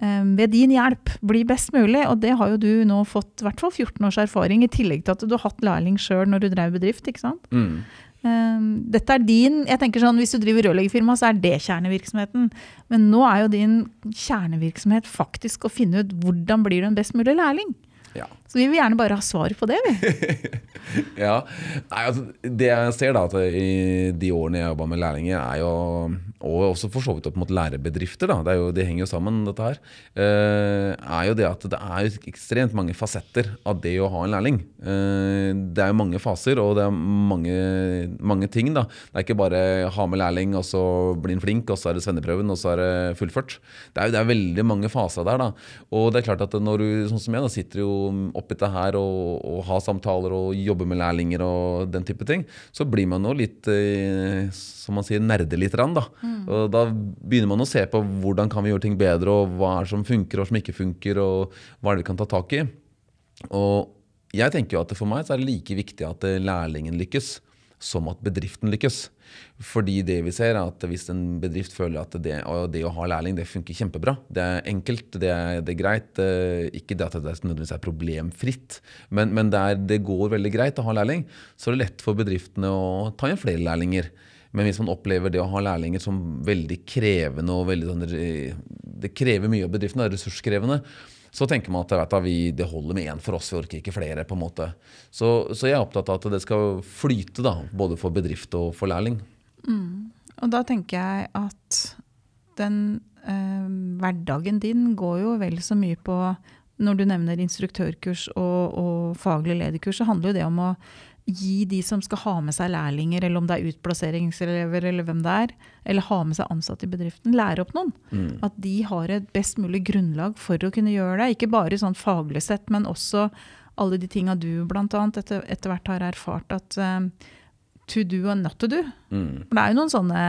eh, 0.02 0.22
ved 0.38 0.50
din 0.54 0.74
hjelp 0.74 1.12
bli 1.22 1.44
best 1.46 1.72
mulig? 1.72 2.02
Og 2.10 2.18
det 2.24 2.34
har 2.38 2.54
jo 2.54 2.58
du 2.60 2.84
nå 2.88 3.02
fått 3.06 3.42
i 3.42 3.46
hvert 3.46 3.62
fall 3.62 3.70
14 3.70 4.08
års 4.08 4.18
erfaring, 4.18 4.64
i 4.64 4.70
tillegg 4.70 5.04
til 5.04 5.14
at 5.14 5.22
du 5.22 5.36
har 5.36 5.46
hatt 5.46 5.62
lærling 5.62 6.00
sjøl 6.00 6.26
når 6.26 6.44
du 6.44 6.48
drev 6.54 6.74
bedrift. 6.74 7.06
ikke 7.06 7.22
sant? 7.22 7.46
Mm. 7.54 7.84
Um, 8.24 8.68
dette 8.88 9.12
er 9.12 9.20
din, 9.20 9.66
jeg 9.68 9.80
tenker 9.82 10.00
sånn, 10.00 10.16
Hvis 10.16 10.32
du 10.32 10.38
driver 10.40 10.70
rørleggerfirma, 10.70 11.12
så 11.20 11.28
er 11.28 11.40
det 11.40 11.58
kjernevirksomheten. 11.66 12.48
Men 12.88 13.10
nå 13.12 13.20
er 13.28 13.44
jo 13.44 13.50
din 13.52 13.74
kjernevirksomhet 14.08 15.06
faktisk 15.06 15.66
å 15.68 15.72
finne 15.72 16.00
ut 16.00 16.14
hvordan 16.24 16.64
blir 16.64 16.80
du 16.80 16.88
en 16.88 16.96
best 16.96 17.14
mulig 17.14 17.36
lærling. 17.36 17.74
Ja. 18.16 18.26
Så 18.54 18.60
vi 18.60 18.68
vil 18.70 18.78
gjerne 18.78 18.94
bare 18.94 19.16
ha 19.18 19.24
svar 19.24 19.50
på 19.58 19.66
det, 19.66 19.80
vi. 19.82 19.94
Ja, 21.18 21.40
Nei, 21.90 22.02
altså, 22.06 22.20
Det 22.44 22.68
jeg 22.68 22.92
ser 22.94 23.14
da 23.16 23.24
i 23.48 24.12
de 24.14 24.28
årene 24.30 24.60
jeg 24.60 24.68
jobba 24.70 24.86
med 24.92 25.00
lærlinger, 25.02 25.40
er 25.40 25.58
jo, 25.58 25.70
og 26.44 26.60
også 26.68 26.90
for 26.92 27.02
så 27.02 27.14
vidt 27.16 27.26
opp 27.26 27.38
mot 27.40 27.50
lærebedrifter, 27.50 28.30
da, 28.30 28.36
det, 28.46 28.54
jo, 28.60 28.68
det 28.76 28.84
henger 28.86 29.02
jo 29.02 29.08
sammen, 29.10 29.40
dette 29.48 29.64
her, 29.64 29.80
eh, 30.14 30.92
er 30.94 31.30
jo 31.30 31.34
det 31.40 31.46
at 31.48 31.66
det 31.72 31.80
er 31.80 32.10
ekstremt 32.30 32.76
mange 32.78 32.94
fasetter 32.94 33.48
av 33.66 33.80
det 33.82 33.96
å 34.04 34.10
ha 34.12 34.22
en 34.26 34.34
lærling. 34.36 34.60
Eh, 34.84 35.50
det 35.74 35.82
er 35.82 35.90
jo 35.90 35.98
mange 35.98 36.20
faser, 36.22 36.60
og 36.62 36.76
det 36.78 36.84
er 36.86 36.94
mange, 36.94 37.56
mange 38.22 38.50
ting. 38.54 38.70
da. 38.76 38.84
Det 39.10 39.18
er 39.18 39.26
ikke 39.26 39.38
bare 39.40 39.64
ha 39.96 40.06
med 40.12 40.20
lærling, 40.22 40.54
og 40.60 40.62
så 40.68 40.84
blir 41.18 41.34
han 41.38 41.42
flink, 41.42 41.74
og 41.74 41.80
så 41.80 41.90
er 41.90 41.98
det 41.98 42.04
svenneprøven, 42.06 42.54
og 42.54 42.60
så 42.60 42.74
er 42.76 42.82
det 42.84 42.92
fullført. 43.18 43.58
Det 43.96 44.04
er, 44.04 44.12
jo- 44.12 44.14
det 44.14 44.22
er 44.22 44.30
veldig 44.30 44.68
mange 44.68 44.92
faser 44.92 45.26
der. 45.26 45.42
da. 45.42 45.50
Og 45.90 46.12
det 46.14 46.22
er 46.22 46.28
klart 46.30 46.46
at 46.46 46.54
når 46.60 46.84
du, 46.84 46.86
sånn 47.10 47.24
som 47.26 47.34
jeg, 47.40 47.48
da, 47.48 47.52
sitter 47.58 47.82
jo 47.82 47.92
oppi 48.44 48.58
det 48.60 48.70
her 48.70 48.98
og, 49.00 49.40
og 49.48 49.64
ha 49.68 49.80
samtaler 49.82 50.34
og 50.36 50.52
jobbe 50.58 50.86
med 50.88 51.00
lærlinger 51.00 51.42
og 51.44 51.88
den 51.92 52.04
type 52.06 52.26
ting, 52.28 52.44
så 52.74 52.86
blir 52.88 53.08
man 53.10 53.24
jo 53.24 53.34
litt, 53.36 53.66
eh, 53.72 54.46
som 54.54 54.98
man 54.98 55.06
sier, 55.06 55.24
nerde 55.24 55.58
litt. 55.58 55.74
Da. 55.74 56.04
Og 56.46 56.68
da 56.70 56.84
begynner 56.92 57.50
man 57.50 57.64
å 57.64 57.68
se 57.68 57.82
på 57.90 58.02
hvordan 58.22 58.52
kan 58.52 58.64
vi 58.64 58.70
gjøre 58.70 58.86
ting 58.86 59.00
bedre, 59.00 59.32
og 59.32 59.56
hva 59.58 59.78
er 59.78 59.88
det 59.88 59.94
som 59.94 60.06
funker 60.06 60.42
og 60.42 60.50
som 60.50 60.60
ikke 60.60 60.76
funker, 60.76 61.20
og 61.22 61.56
hva 61.80 61.92
er 61.92 61.98
det 61.98 62.04
vi 62.04 62.10
kan 62.12 62.20
ta 62.20 62.28
tak 62.30 62.54
i. 62.54 62.62
Og 63.50 63.90
jeg 64.34 64.54
tenker 64.54 64.76
jo 64.76 64.84
at 64.84 64.94
for 64.98 65.10
meg 65.10 65.26
så 65.26 65.34
er 65.34 65.42
det 65.42 65.50
like 65.50 65.80
viktig 65.80 66.06
at 66.06 66.28
eh, 66.28 66.42
lærlingen 66.42 66.98
lykkes 67.00 67.38
som 67.84 68.08
at 68.12 68.22
bedriften 68.24 68.72
lykkes. 68.72 69.08
Fordi 69.62 70.00
det 70.06 70.18
vi 70.26 70.32
ser 70.34 70.54
er 70.54 70.60
at 70.62 70.84
hvis 70.90 71.06
en 71.12 71.38
bedrift 71.42 71.74
føler 71.76 72.02
at 72.02 72.16
det, 72.22 72.40
det 72.74 72.82
å 72.86 72.92
ha 72.96 73.08
lærling 73.14 73.36
det 73.38 73.46
funker 73.48 73.76
kjempebra, 73.76 74.16
det 74.28 74.42
er 74.42 74.68
enkelt, 74.72 75.18
det 75.22 75.30
er, 75.30 75.62
det 75.64 75.74
er 75.74 75.80
greit, 75.80 76.10
eh, 76.22 76.68
ikke 76.80 76.98
det 76.98 77.06
at 77.06 77.18
det 77.20 77.36
nødvendigvis 77.42 77.74
er 77.76 77.84
problemfritt, 77.84 78.80
men, 79.14 79.32
men 79.36 79.52
det, 79.54 79.62
er, 79.62 79.80
det 79.94 80.02
går 80.06 80.34
veldig 80.36 80.54
greit 80.54 80.80
å 80.80 80.86
ha 80.88 80.96
lærling, 81.00 81.26
så 81.56 81.70
er 81.70 81.76
det 81.76 81.84
lett 81.84 82.04
for 82.04 82.18
bedriftene 82.18 82.70
å 82.70 83.10
ta 83.18 83.30
inn 83.30 83.40
flere 83.40 83.62
lærlinger. 83.62 84.10
Men 84.54 84.68
hvis 84.68 84.78
man 84.82 84.92
opplever 84.92 85.32
det 85.34 85.42
å 85.42 85.48
ha 85.50 85.64
lærlinger 85.66 86.02
som 86.02 86.20
veldig 86.46 86.84
krevende 86.86 87.56
og 87.56 87.66
veldig 87.72 87.90
sånn, 87.90 88.04
eh, 88.14 88.54
Det 89.04 89.10
krever 89.12 89.50
mye 89.50 89.66
av 89.66 89.72
bedriften, 89.74 90.00
det 90.00 90.06
er 90.06 90.14
ressurskrevende. 90.14 90.78
Så 91.34 91.48
tenker 91.50 91.72
man 91.74 91.82
at 91.82 92.10
du, 92.12 92.18
vi, 92.22 92.52
det 92.54 92.68
holder 92.70 92.94
med 92.94 93.08
én 93.10 93.22
for 93.22 93.34
oss, 93.34 93.50
vi 93.50 93.58
orker 93.58 93.80
ikke 93.80 93.94
flere. 93.96 94.22
på 94.24 94.36
en 94.36 94.44
måte. 94.44 94.68
Så, 95.10 95.50
så 95.50 95.66
jeg 95.66 95.74
er 95.74 95.82
opptatt 95.82 96.12
av 96.12 96.20
at 96.20 96.28
det 96.36 96.42
skal 96.44 96.78
flyte, 96.86 97.42
da, 97.42 97.56
både 97.74 97.98
for 97.98 98.14
bedrift 98.14 98.54
og 98.54 98.70
for 98.78 98.90
lærling. 98.92 99.18
Og 100.44 100.50
da 100.52 100.62
tenker 100.66 100.98
jeg 100.98 101.30
at 101.38 101.80
den 102.58 102.78
eh, 103.26 103.66
hverdagen 104.00 104.60
din 104.62 104.92
går 104.98 105.22
jo 105.22 105.38
vel 105.40 105.58
så 105.62 105.76
mye 105.78 105.96
på 105.96 106.18
Når 106.84 106.94
du 106.98 107.04
nevner 107.06 107.38
instruktørkurs 107.38 108.28
og, 108.34 108.74
og 108.74 109.16
faglig 109.16 109.54
lederkurs, 109.60 110.00
så 110.00 110.08
handler 110.08 110.32
jo 110.32 110.38
det 110.38 110.46
om 110.46 110.56
å 110.58 110.70
gi 111.24 111.64
de 111.64 111.80
som 111.82 112.02
skal 112.04 112.20
ha 112.20 112.34
med 112.44 112.54
seg 112.56 112.68
lærlinger, 112.74 113.24
eller 113.24 113.40
om 113.40 113.46
det 113.48 113.56
er 113.56 113.68
utplasseringselever, 113.70 114.84
eller 114.90 115.06
hvem 115.06 115.22
det 115.24 115.36
er, 115.44 115.54
eller 115.88 116.04
ha 116.10 116.18
med 116.28 116.36
seg 116.36 116.50
ansatte 116.52 116.84
i 116.84 116.92
bedriften, 116.92 117.36
lære 117.36 117.64
opp 117.64 117.72
noen. 117.76 117.94
Mm. 118.12 118.32
At 118.44 118.58
de 118.60 118.74
har 118.90 119.12
et 119.12 119.30
best 119.36 119.60
mulig 119.62 119.84
grunnlag 119.88 120.36
for 120.40 120.60
å 120.60 120.72
kunne 120.74 120.92
gjøre 120.92 121.22
det. 121.22 121.30
Ikke 121.34 121.52
bare 121.54 121.80
sånn 121.80 121.96
faglig 121.96 122.44
sett, 122.44 122.68
men 122.72 122.88
også 122.90 123.30
alle 123.80 123.98
de 123.98 124.10
tinga 124.10 124.36
du 124.38 124.66
bl.a. 124.68 124.84
Etter, 124.84 125.40
etter 125.48 125.72
hvert 125.72 125.90
har 125.90 126.04
erfart 126.10 126.52
at 126.54 126.76
uh, 126.78 127.08
to 127.90 128.04
do 128.04 128.28
and 128.28 128.44
not 128.44 128.58
to 128.60 128.68
do. 128.70 128.84
Mm. 129.10 129.46
For 129.48 129.56
det 129.56 129.64
er 129.64 129.72
jo 129.72 129.80
noen 129.80 129.94
sånne 129.96 130.26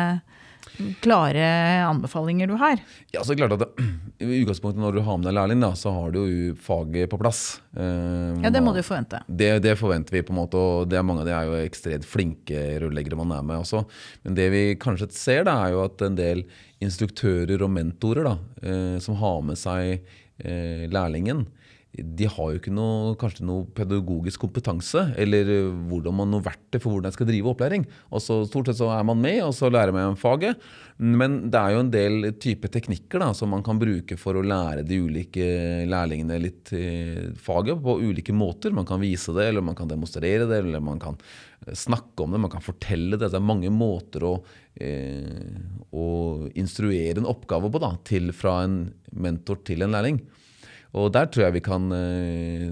klare 1.03 1.46
anbefalinger 1.88 2.48
du 2.51 2.55
har. 2.60 2.79
Ja, 3.13 3.24
så 3.24 3.36
klart 3.38 3.55
at 3.55 3.63
det, 3.63 3.86
I 4.25 4.41
utgangspunktet 4.41 4.79
når 4.82 4.96
du 4.98 5.01
har 5.05 5.17
med 5.20 5.27
deg 5.29 5.36
lærling, 5.38 5.63
da, 5.63 5.72
så 5.77 5.91
har 5.96 6.13
du 6.15 6.22
jo 6.24 6.53
faget 6.62 7.10
på 7.12 7.20
plass. 7.22 7.41
Eh, 7.75 8.41
Ja, 8.46 8.51
det 8.53 8.62
må 8.63 8.74
du 8.75 8.82
forvente. 8.86 9.20
Det, 9.27 9.50
det 9.65 9.75
forventer 9.79 10.15
vi, 10.17 10.24
på 10.27 10.34
en 10.36 10.39
måte, 10.41 10.60
og 10.60 10.88
det 10.91 11.00
er 11.00 11.05
mange 11.08 11.24
av 11.25 11.29
de 11.29 11.36
er 11.36 11.50
jo 11.50 11.58
ekstremt 11.65 12.08
flinke 12.08 12.62
rørleggere 12.84 13.20
man 13.20 13.34
er 13.38 13.44
med 13.48 13.63
også. 13.63 13.84
Men 14.25 14.38
det 14.38 14.48
vi 14.53 14.63
kanskje 14.79 15.10
ser, 15.15 15.44
da, 15.48 15.58
er 15.65 15.75
jo 15.75 15.84
at 15.88 16.01
en 16.05 16.15
del 16.20 16.46
instruktører 16.84 17.62
og 17.65 17.72
mentorer 17.75 18.27
da, 18.27 18.36
eh, 18.63 18.96
som 19.03 19.17
har 19.22 19.41
med 19.48 19.60
seg 19.60 20.00
eh, 20.44 20.86
lærlingen, 20.91 21.46
de 21.96 22.28
har 22.28 22.52
jo 22.52 22.60
ikke 22.60 22.74
noe, 22.74 23.14
kanskje 23.20 23.46
noe 23.48 23.66
pedagogisk 23.75 24.42
kompetanse, 24.44 25.02
eller 25.22 25.52
eh, 25.52 25.70
hvordan 25.90 26.18
man 26.18 26.34
noe 26.34 26.44
verktøy 26.44 26.80
for 26.80 26.92
hvordan 26.92 27.10
jeg 27.10 27.18
skal 27.18 27.30
drive 27.30 27.52
opplæring. 27.52 27.86
Og 28.12 28.24
så 28.24 28.42
Stort 28.46 28.70
sett 28.70 28.80
så 28.82 28.90
er 28.94 29.06
man 29.08 29.22
med, 29.22 29.40
og 29.46 29.54
så 29.56 29.72
lærer 29.72 29.96
man 29.96 30.20
faget. 30.20 30.60
Men 30.96 31.38
det 31.52 31.60
er 31.60 31.74
jo 31.74 31.82
en 31.84 31.92
del 31.92 32.30
type 32.40 32.70
teknikker 32.72 33.20
da, 33.24 33.32
som 33.36 33.52
man 33.52 33.64
kan 33.66 33.80
bruke 33.80 34.16
for 34.20 34.38
å 34.38 34.44
lære 34.46 34.86
de 34.88 35.00
ulike 35.04 35.48
lærlingene 35.92 36.40
litt 36.44 36.72
eh, 36.75 37.34
faget 37.40 37.82
på 37.84 37.98
ulike 38.04 38.36
måter. 38.36 38.75
Man 38.75 38.88
kan 38.88 39.02
vise 39.04 39.36
det, 39.36 39.50
eller 39.50 39.66
man 39.66 39.75
kan 39.75 39.92
demonstrere 39.92 40.48
det, 40.48 40.62
eller 40.64 40.84
man 40.84 41.02
kan 41.04 41.20
eh, 41.66 41.74
snakke 41.75 42.24
om 42.24 42.36
det, 42.36 42.44
man 42.44 42.54
kan 42.54 42.64
fortelle 42.64 43.20
det. 43.20 43.32
Det 43.32 43.40
er 43.40 43.52
mange 43.52 43.72
måter 43.75 44.28
å, 44.28 44.38
eh, 44.80 45.60
å 45.96 46.08
instruere 46.56 47.20
en 47.20 47.32
oppgave 47.32 47.72
på, 47.72 47.84
da, 47.84 47.96
til, 48.08 48.32
fra 48.36 48.62
en 48.68 48.82
mentor 49.12 49.64
til 49.68 49.84
en 49.84 49.96
lærling. 49.96 50.24
Og 50.96 51.12
der 51.16 51.28
tror 51.30 51.48
jeg 51.48 51.58
vi 51.58 51.66
kan 51.66 51.88
eh, 51.96 52.70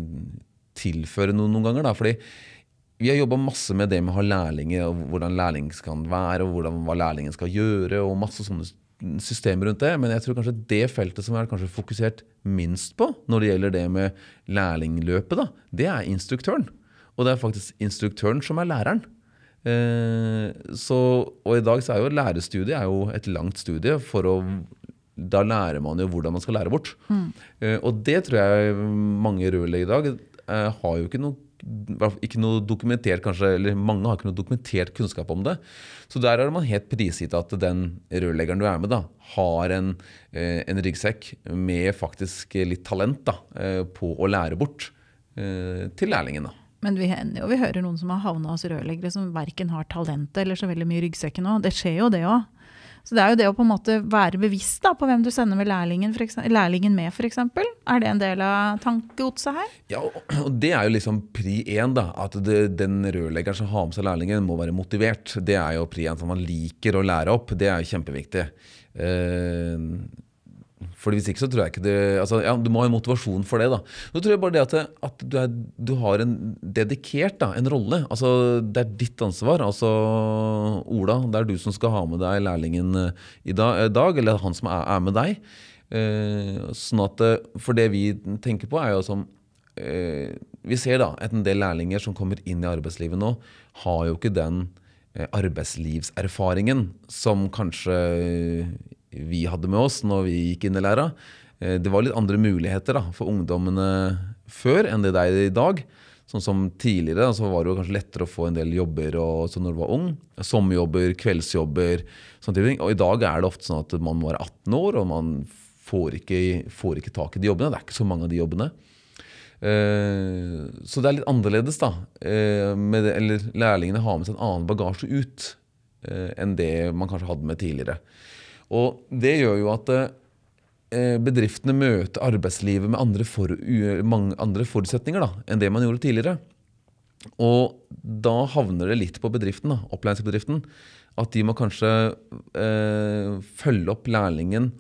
tilføre 0.80 1.36
noe 1.36 1.52
noen 1.52 1.68
ganger. 1.68 1.88
Da, 1.88 1.96
fordi 1.98 2.16
vi 3.04 3.10
har 3.12 3.20
jobba 3.20 3.40
masse 3.42 3.76
med 3.76 3.92
det 3.92 4.00
med 4.04 4.14
å 4.14 4.20
ha 4.20 4.26
lærlinger, 4.26 4.86
og 4.88 5.02
hvordan 5.12 5.36
lærling 5.38 5.72
skal 5.76 6.06
være, 6.10 6.46
og 6.46 6.56
hvordan, 6.56 6.84
hva 6.88 6.96
lærlingen 7.00 7.36
skal 7.36 7.52
gjøre, 7.52 8.00
og 8.04 8.20
masse 8.22 8.46
sånne 8.48 8.68
systemer 9.24 9.68
rundt 9.68 9.82
det. 9.84 9.92
Men 10.00 10.14
jeg 10.16 10.26
tror 10.26 10.38
kanskje 10.38 10.56
det 10.72 10.86
feltet 10.94 11.26
som 11.26 11.36
er 11.36 11.50
kanskje 11.52 11.72
fokusert 11.74 12.24
minst 12.48 12.96
på 13.00 13.10
når 13.32 13.44
det 13.44 13.50
gjelder 13.50 13.76
det 13.76 13.88
med 13.92 14.22
lærlingløpet, 14.52 15.36
da, 15.42 15.50
det 15.76 15.90
er 15.92 16.08
instruktøren. 16.12 16.70
Og 17.18 17.28
det 17.28 17.34
er 17.34 17.42
faktisk 17.42 17.84
instruktøren 17.84 18.42
som 18.46 18.62
er 18.62 18.70
læreren. 18.70 19.04
Eh, 19.64 20.50
så, 20.76 21.00
og 21.28 21.54
i 21.56 21.64
dag 21.64 21.84
så 21.84 21.96
er 21.96 22.04
jo 22.04 22.16
lærerstudiet 22.16 22.76
er 22.76 23.16
et 23.16 23.30
langt 23.32 23.62
studie 23.62 23.96
for 24.04 24.28
å 24.28 24.38
da 25.16 25.44
lærer 25.46 25.82
man 25.84 26.00
jo 26.02 26.10
hvordan 26.10 26.36
man 26.36 26.44
skal 26.44 26.58
lære 26.58 26.74
bort. 26.74 26.94
Mm. 27.08 27.26
Eh, 27.62 27.80
og 27.80 28.04
det 28.06 28.24
tror 28.28 28.40
jeg 28.40 28.78
mange 29.26 29.52
rørleggere 29.54 29.86
i 29.86 29.92
dag 29.92 30.08
eh, 30.14 30.70
har 30.82 31.00
jo 31.00 31.10
ikke 31.10 31.22
noe 31.24 31.40
ikke 32.20 32.42
noe 32.44 32.60
dokumentert 32.68 33.22
kanskje, 33.24 33.54
eller 33.56 33.78
Mange 33.80 34.04
har 34.04 34.18
ikke 34.18 34.28
noe 34.28 34.36
dokumentert 34.36 34.90
kunnskap 34.98 35.30
om 35.32 35.46
det. 35.46 35.54
Så 36.12 36.20
der 36.20 36.42
er 36.44 36.50
man 36.52 36.66
helt 36.68 36.90
prisgitt 36.92 37.32
at 37.38 37.56
den 37.56 37.86
rørleggeren 38.12 38.60
du 38.60 38.66
er 38.68 38.82
med, 38.84 38.92
da, 38.92 39.06
har 39.38 39.72
en, 39.72 39.94
eh, 40.36 40.60
en 40.68 40.82
ryggsekk 40.84 41.30
med 41.56 41.96
faktisk 41.96 42.58
litt 42.68 42.84
talent 42.84 43.24
da, 43.24 43.38
på 43.96 44.12
å 44.12 44.28
lære 44.28 44.60
bort 44.60 44.90
til 45.34 46.12
lærlingen. 46.12 46.52
da. 46.52 46.52
Men 46.84 47.00
vi 47.00 47.08
jo 47.08 47.48
vi 47.48 47.58
hører 47.62 47.80
noen 47.84 47.96
som 48.00 48.12
har 48.12 48.22
havna 48.26 48.52
hos 48.52 48.66
rørleggere 48.68 49.12
som 49.14 49.32
verken 49.36 49.72
har 49.72 49.88
talentet 49.92 50.44
eller 50.44 50.60
så 50.60 50.68
veldig 50.68 50.88
mye 50.90 51.06
ryggsekken 51.06 51.48
òg. 51.48 51.64
Det 51.64 51.72
skjer 51.72 52.02
jo, 52.02 52.10
det 52.12 52.26
òg. 52.28 52.44
Så 53.04 53.18
det 53.18 53.24
er 53.24 53.34
jo 53.34 53.40
det 53.40 53.48
å 53.50 53.56
på 53.56 53.66
en 53.66 53.72
måte 53.74 53.98
være 54.08 54.40
bevisst 54.40 54.86
da, 54.86 54.94
på 54.96 55.08
hvem 55.10 55.26
du 55.26 55.30
sender 55.34 55.60
med 55.60 55.68
lærlingen, 55.68 56.14
eksempel, 56.16 56.54
lærlingen 56.56 56.96
med, 56.96 57.12
f.eks. 57.12 57.40
Er 57.44 58.00
det 58.00 58.08
en 58.08 58.22
del 58.22 58.44
av 58.46 58.80
tankegodset 58.84 59.58
her? 59.58 59.74
Ja, 59.92 60.00
og 60.40 60.60
det 60.64 60.72
er 60.72 60.88
jo 60.88 60.94
liksom 60.96 61.20
pri 61.36 61.60
én, 61.68 61.96
da. 61.98 62.10
At 62.24 62.38
det, 62.48 62.78
den 62.80 63.02
rørleggeren 63.04 63.60
som 63.60 63.72
har 63.74 63.90
med 63.90 63.98
seg 63.98 64.08
lærlingen, 64.08 64.48
må 64.48 64.56
være 64.60 64.76
motivert. 64.76 65.36
Det 65.44 65.60
er 65.60 65.76
jo 65.78 65.90
pri 65.92 66.08
én, 66.08 66.20
som 66.20 66.32
man 66.32 66.44
liker 66.48 66.96
å 66.96 67.04
lære 67.04 67.36
opp. 67.36 67.52
Det 67.60 67.68
er 67.68 67.84
jo 67.84 67.92
kjempeviktig. 67.92 68.48
Eh, 68.96 69.90
fordi 71.04 71.20
Hvis 71.20 71.30
ikke 71.34 71.44
så 71.44 71.50
tror 71.52 71.66
jeg 71.66 71.74
ikke 71.74 71.84
det 71.84 71.98
altså, 72.22 72.40
ja, 72.46 72.54
Du 72.56 72.70
må 72.72 72.84
ha 72.84 72.88
en 72.88 72.96
motivasjon 72.96 73.44
for 73.48 73.60
det. 73.60 73.70
da. 73.74 73.82
Så 74.14 74.22
tror 74.24 74.36
jeg 74.36 74.42
bare 74.44 74.56
det 74.56 74.64
at, 74.64 74.94
at 75.10 75.26
du, 75.26 75.38
er, 75.42 75.52
du, 75.90 75.94
har 76.00 76.24
en 76.24 76.38
dedikert 76.64 77.38
da, 77.42 77.52
en 77.60 77.68
rolle. 77.72 78.04
altså 78.08 78.62
Det 78.64 78.86
er 78.86 78.96
ditt 79.04 79.26
ansvar. 79.26 79.66
altså 79.66 79.90
Ola, 80.88 81.20
det 81.28 81.42
er 81.42 81.50
du 81.50 81.58
som 81.60 81.76
skal 81.76 81.94
ha 81.96 82.06
med 82.08 82.24
deg 82.24 82.42
lærlingen 82.46 82.96
eh, 83.00 83.28
i 83.52 83.56
dag, 83.58 83.90
dag 83.94 84.18
eller 84.22 84.42
han 84.42 84.56
som 84.58 84.72
er, 84.72 84.88
er 84.96 85.04
med 85.04 85.18
deg. 85.20 85.44
Eh, 85.94 86.72
sånn 86.78 87.04
at, 87.04 87.22
eh, 87.22 87.42
For 87.62 87.78
det 87.78 87.90
vi 87.94 88.06
tenker 88.42 88.72
på, 88.72 88.80
er 88.82 88.96
jo 88.96 89.04
som 89.06 89.28
eh, 89.78 90.34
Vi 90.64 90.80
ser 90.80 91.02
da 91.04 91.12
at 91.20 91.36
en 91.36 91.44
del 91.46 91.60
lærlinger 91.62 92.02
som 92.02 92.16
kommer 92.18 92.40
inn 92.50 92.64
i 92.64 92.70
arbeidslivet 92.72 93.20
nå, 93.20 93.36
har 93.84 94.02
jo 94.08 94.16
ikke 94.18 94.34
den 94.34 94.68
eh, 95.14 95.28
arbeidslivserfaringen 95.28 96.88
som 97.12 97.50
kanskje 97.54 98.00
vi 99.16 99.46
hadde 99.50 99.70
med 99.72 99.82
oss 99.86 100.02
når 100.08 100.28
vi 100.28 100.38
gikk 100.52 100.68
inn 100.70 100.80
i 100.80 100.84
læra. 100.84 101.12
Eh, 101.64 101.80
det 101.82 101.92
var 101.92 102.06
litt 102.06 102.18
andre 102.18 102.40
muligheter 102.42 103.00
da, 103.00 103.06
for 103.16 103.32
ungdommene 103.32 103.88
før 104.52 104.90
enn 104.90 105.06
det 105.06 105.14
det 105.16 105.24
er 105.24 105.40
i 105.48 105.54
dag. 105.54 105.84
Sånn 106.30 106.44
som 106.44 106.62
Tidligere 106.80 107.34
så 107.36 107.50
var 107.52 107.66
det 107.66 107.76
kanskje 107.78 107.98
lettere 107.98 108.26
å 108.26 108.32
få 108.32 108.48
en 108.48 108.58
del 108.58 108.72
jobber 108.74 109.18
og, 109.22 109.50
så 109.52 109.62
når 109.62 109.76
du 109.76 109.82
var 109.82 109.92
ung. 109.96 110.06
Sommerjobber, 110.40 111.12
kveldsjobber. 111.20 112.06
sånne 112.44 112.64
ting. 112.70 112.80
Og 112.82 112.94
I 112.94 113.00
dag 113.00 113.26
er 113.28 113.44
det 113.44 113.50
ofte 113.52 113.68
sånn 113.68 113.84
at 113.84 113.94
man 114.00 114.18
må 114.20 114.32
være 114.32 114.42
18 114.42 114.78
år, 114.80 115.00
og 115.02 115.10
man 115.12 115.34
får 115.84 116.22
ikke, 116.22 116.40
får 116.72 117.02
ikke 117.02 117.14
tak 117.14 117.38
i 117.38 117.44
de 117.44 117.52
jobbene. 117.52 117.74
Det 117.74 117.80
er 117.80 117.86
ikke 117.86 118.00
så 118.00 118.08
mange 118.08 118.26
av 118.26 118.32
de 118.32 118.40
jobbene. 118.40 118.72
Uh, 119.64 120.72
så 120.84 121.00
det 121.00 121.10
er 121.10 121.18
litt 121.20 121.30
annerledes, 121.30 121.78
da. 121.80 121.92
Det, 122.20 123.12
eller 123.14 123.46
lærlingene 123.54 124.02
har 124.04 124.18
med 124.18 124.28
seg 124.28 124.36
en 124.36 124.44
annen 124.48 124.66
bagasje 124.68 125.08
ut 125.12 125.52
enn 126.04 126.58
det 126.60 126.92
man 126.92 127.08
kanskje 127.08 127.30
hadde 127.30 127.48
med 127.48 127.62
tidligere. 127.62 127.94
Og 128.72 129.04
det 129.10 129.36
gjør 129.42 129.60
jo 129.60 129.70
at 129.74 129.92
eh, 129.94 131.18
bedriftene 131.24 131.76
møter 131.76 132.24
arbeidslivet 132.24 132.92
med 132.94 133.02
andre, 133.02 133.28
for, 133.28 133.54
mange 134.08 134.38
andre 134.42 134.68
forutsetninger 134.68 135.24
da, 135.24 135.32
enn 135.48 135.62
det 135.62 135.72
man 135.74 135.86
gjorde 135.86 136.04
tidligere. 136.06 136.38
Og 137.40 137.80
da 137.94 138.44
havner 138.52 138.92
det 138.92 139.00
litt 139.00 139.20
på 139.24 139.32
bedriften, 139.32 139.74
da, 139.76 139.80
opplæringsbedriften, 139.96 140.64
at 141.20 141.36
de 141.36 141.44
må 141.46 141.56
kanskje 141.58 141.92
eh, 142.58 143.36
følge 143.60 143.94
opp 143.94 144.10
lærlingen 144.10 144.72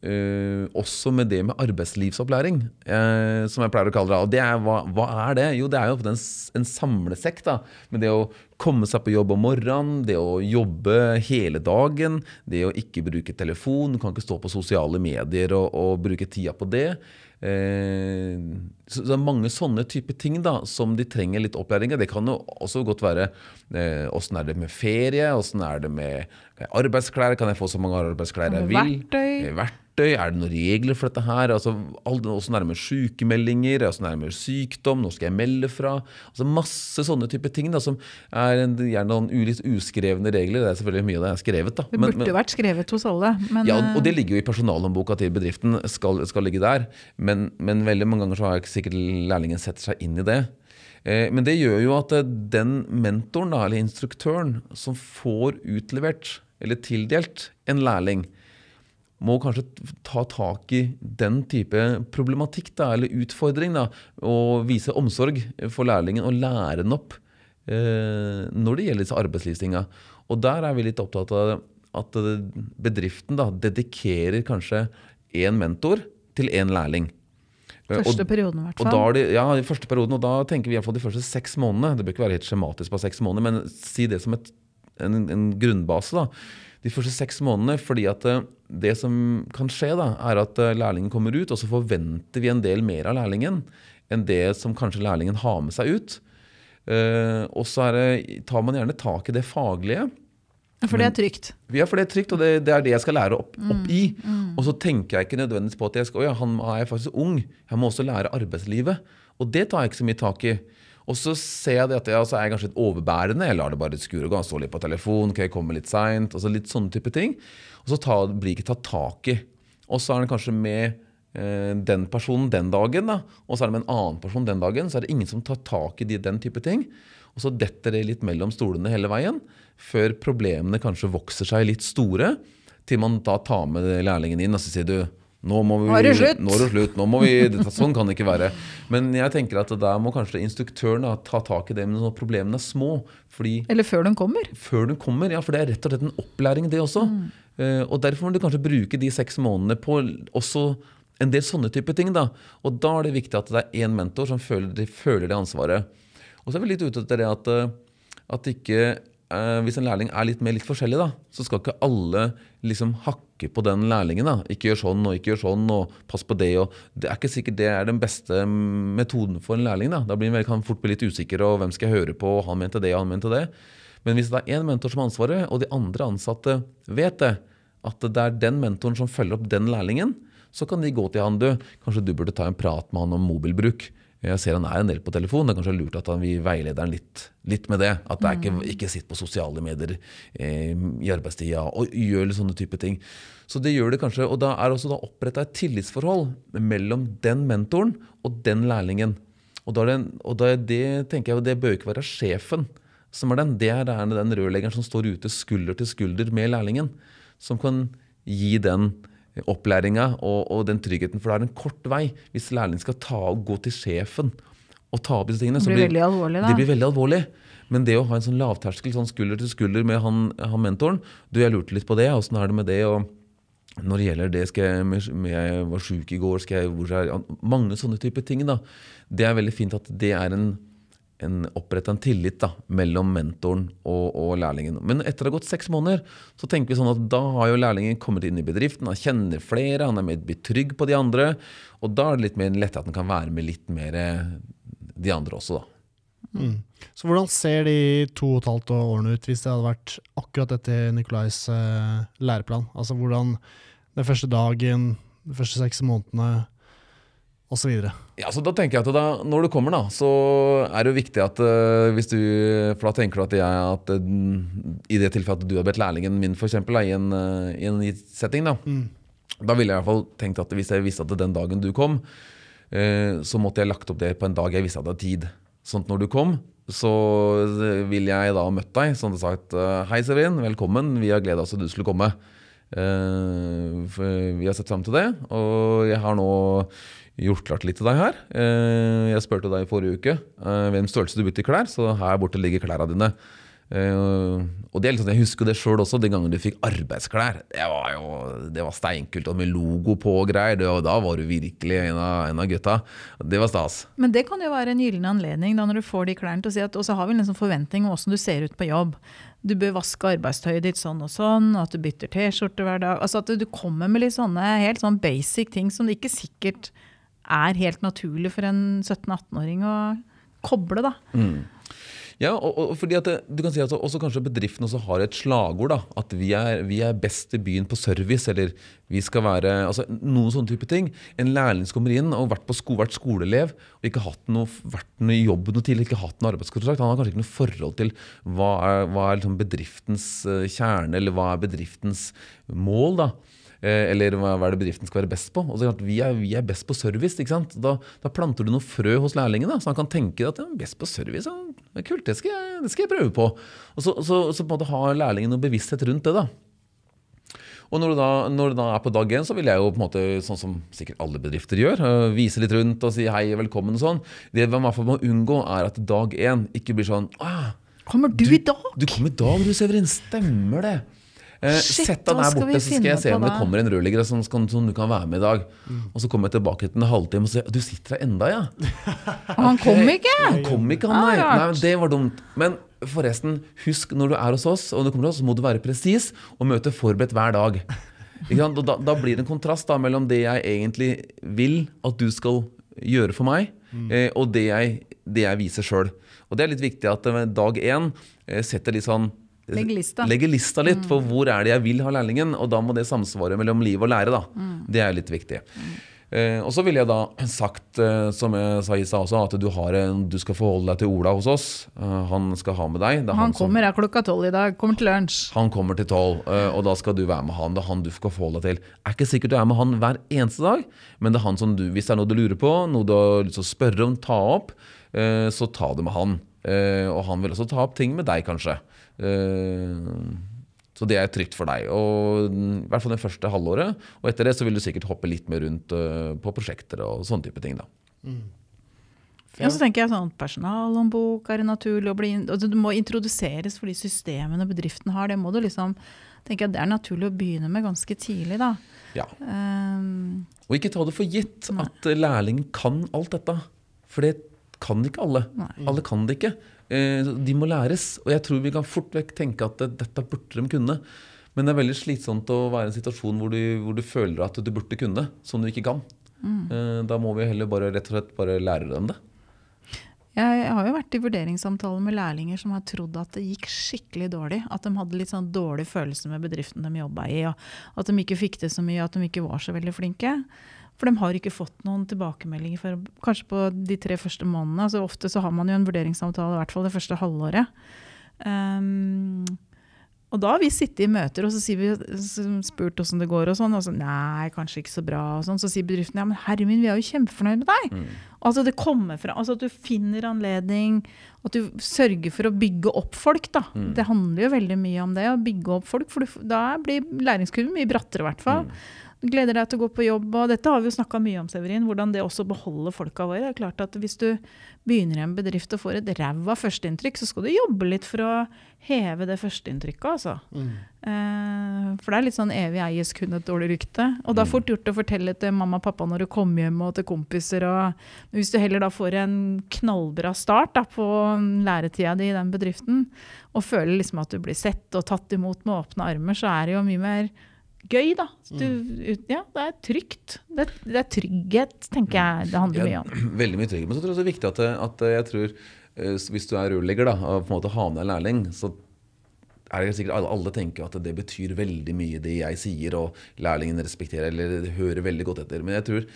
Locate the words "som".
3.52-3.66, 20.68-20.96, 37.82-37.98, 54.76-54.96, 84.22-84.36, 89.00-89.44, 94.58-94.74, 125.30-125.42, 154.28-154.40, 174.90-175.02, 178.96-179.08, 203.14-203.32, 204.74-204.86, 207.40-207.58, 315.70-315.86, 331.64-331.78, 360.40-360.56, 374.04-374.20, 374.20-374.66, 408.14-408.34, 421.38-421.54, 465.22-465.42, 472.40-472.50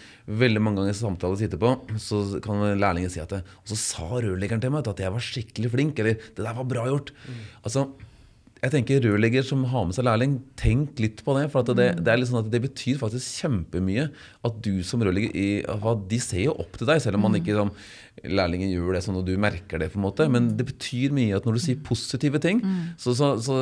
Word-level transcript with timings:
veldig 0.43 0.63
mange 0.67 0.81
ganger 0.83 0.97
i 0.97 0.99
samtaler 0.99 1.39
sitter 1.39 1.61
på, 1.63 1.71
så 2.03 2.25
kan 2.43 2.65
lærlingen 2.83 3.13
si 3.15 3.23
at 3.23 3.31
det, 3.31 3.45
Og 3.63 3.71
så 3.71 3.79
sa 3.79 4.09
rørleggeren 4.11 4.59
til 4.65 4.75
meg 4.75 4.91
at 4.91 5.05
jeg 5.05 5.15
var 5.15 5.23
skikkelig 5.23 5.71
flink, 5.71 6.03
eller 6.03 6.19
det 6.35 6.43
der 6.49 6.59
var 6.59 6.67
bra 6.67 6.89
gjort. 6.91 7.15
Altså, 7.63 7.87
jeg 8.65 8.73
tenker 8.73 9.03
rørlegger 9.05 9.45
som 9.45 9.65
har 9.69 9.85
med 9.85 9.97
seg 9.97 10.07
lærling, 10.07 10.39
tenk 10.57 11.01
litt 11.03 11.21
på 11.25 11.35
det. 11.37 11.49
For 11.53 11.61
at 11.61 11.75
det, 11.77 11.89
det 12.01 12.13
er 12.13 12.21
litt 12.21 12.31
sånn 12.31 12.41
at 12.41 12.49
det 12.53 12.63
betyr 12.65 13.01
faktisk 13.01 13.43
kjempemye 13.43 14.07
at 14.47 14.57
du 14.65 14.79
som 14.87 15.05
rørlegger 15.05 15.35
i, 15.37 15.49
De 16.09 16.21
ser 16.23 16.47
jo 16.47 16.57
opp 16.65 16.79
til 16.81 16.89
deg, 16.89 17.03
selv 17.05 17.19
om 17.19 17.27
man 17.27 17.37
ikke 17.37 17.59
som 17.59 17.75
lærlingen 18.25 18.71
gjør 18.71 18.95
det 18.95 19.03
sånn 19.05 19.19
og 19.19 19.27
du 19.27 19.35
merker 19.43 19.83
det. 19.83 19.91
på 19.93 19.99
en 19.99 20.05
måte 20.07 20.29
Men 20.31 20.53
det 20.57 20.69
betyr 20.69 21.13
mye 21.13 21.35
at 21.37 21.45
når 21.45 21.59
du 21.59 21.63
sier 21.65 21.83
positive 21.85 22.41
ting, 22.41 22.63
så, 22.97 23.13
så, 23.19 23.35
så 23.43 23.59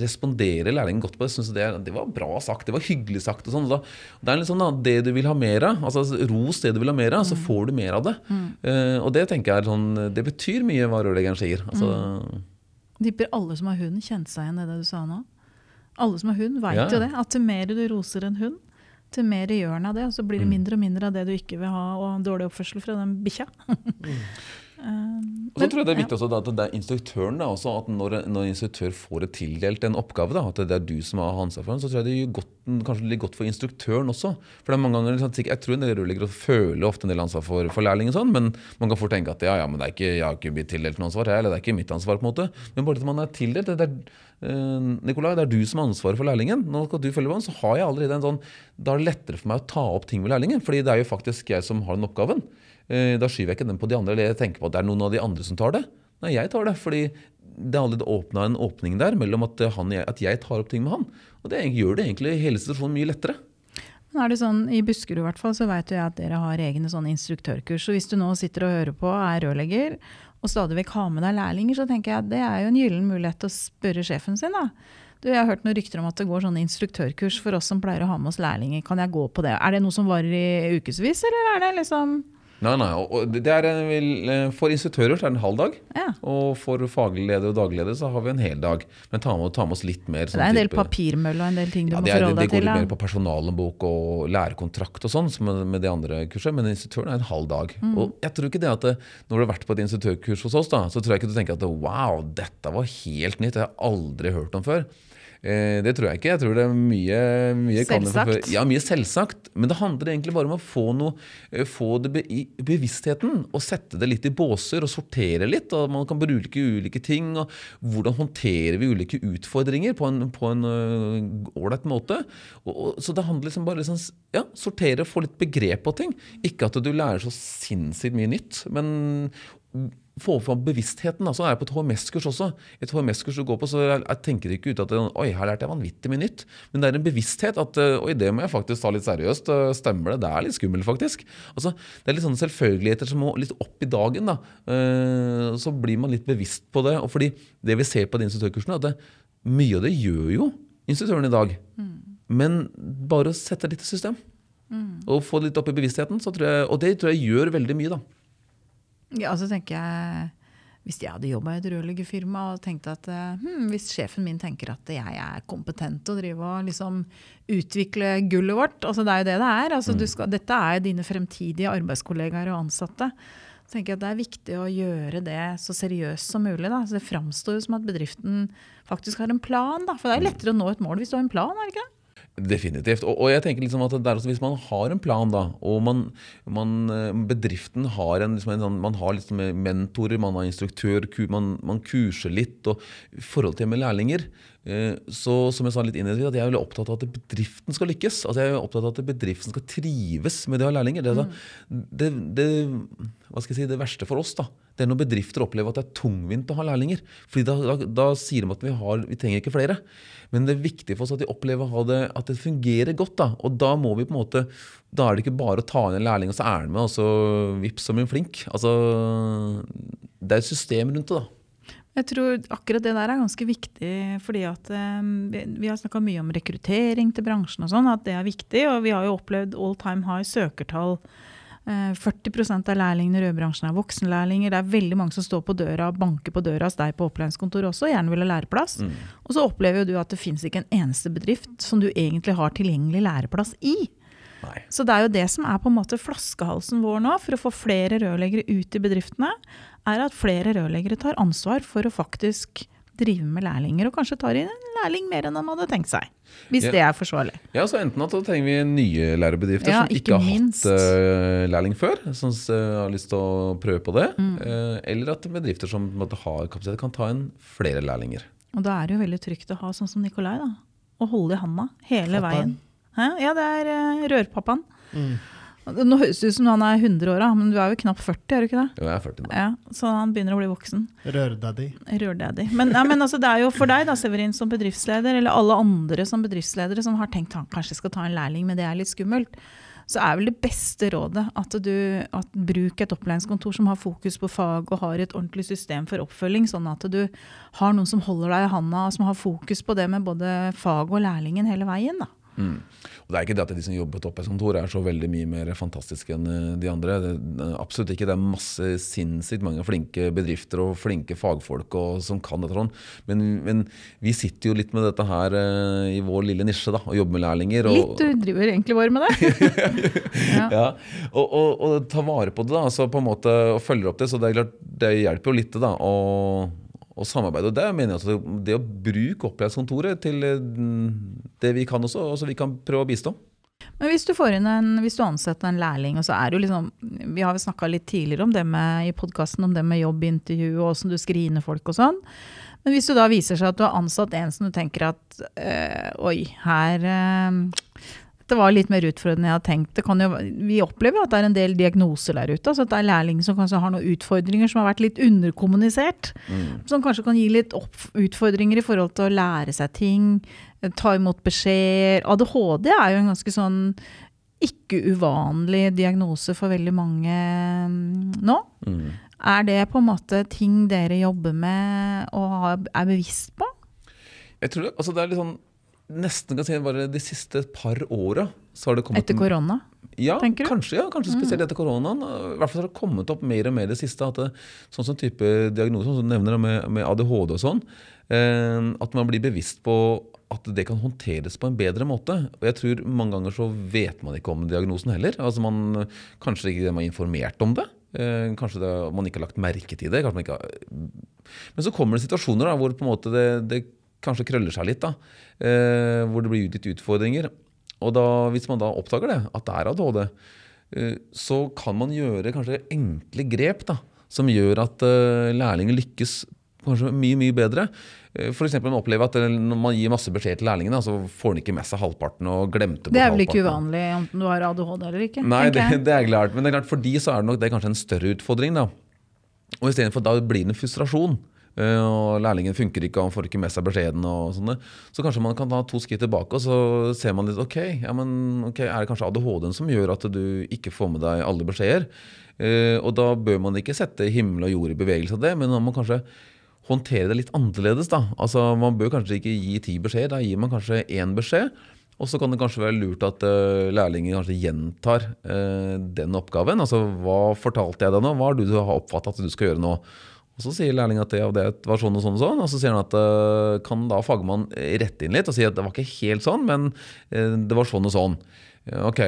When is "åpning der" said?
58.60-59.16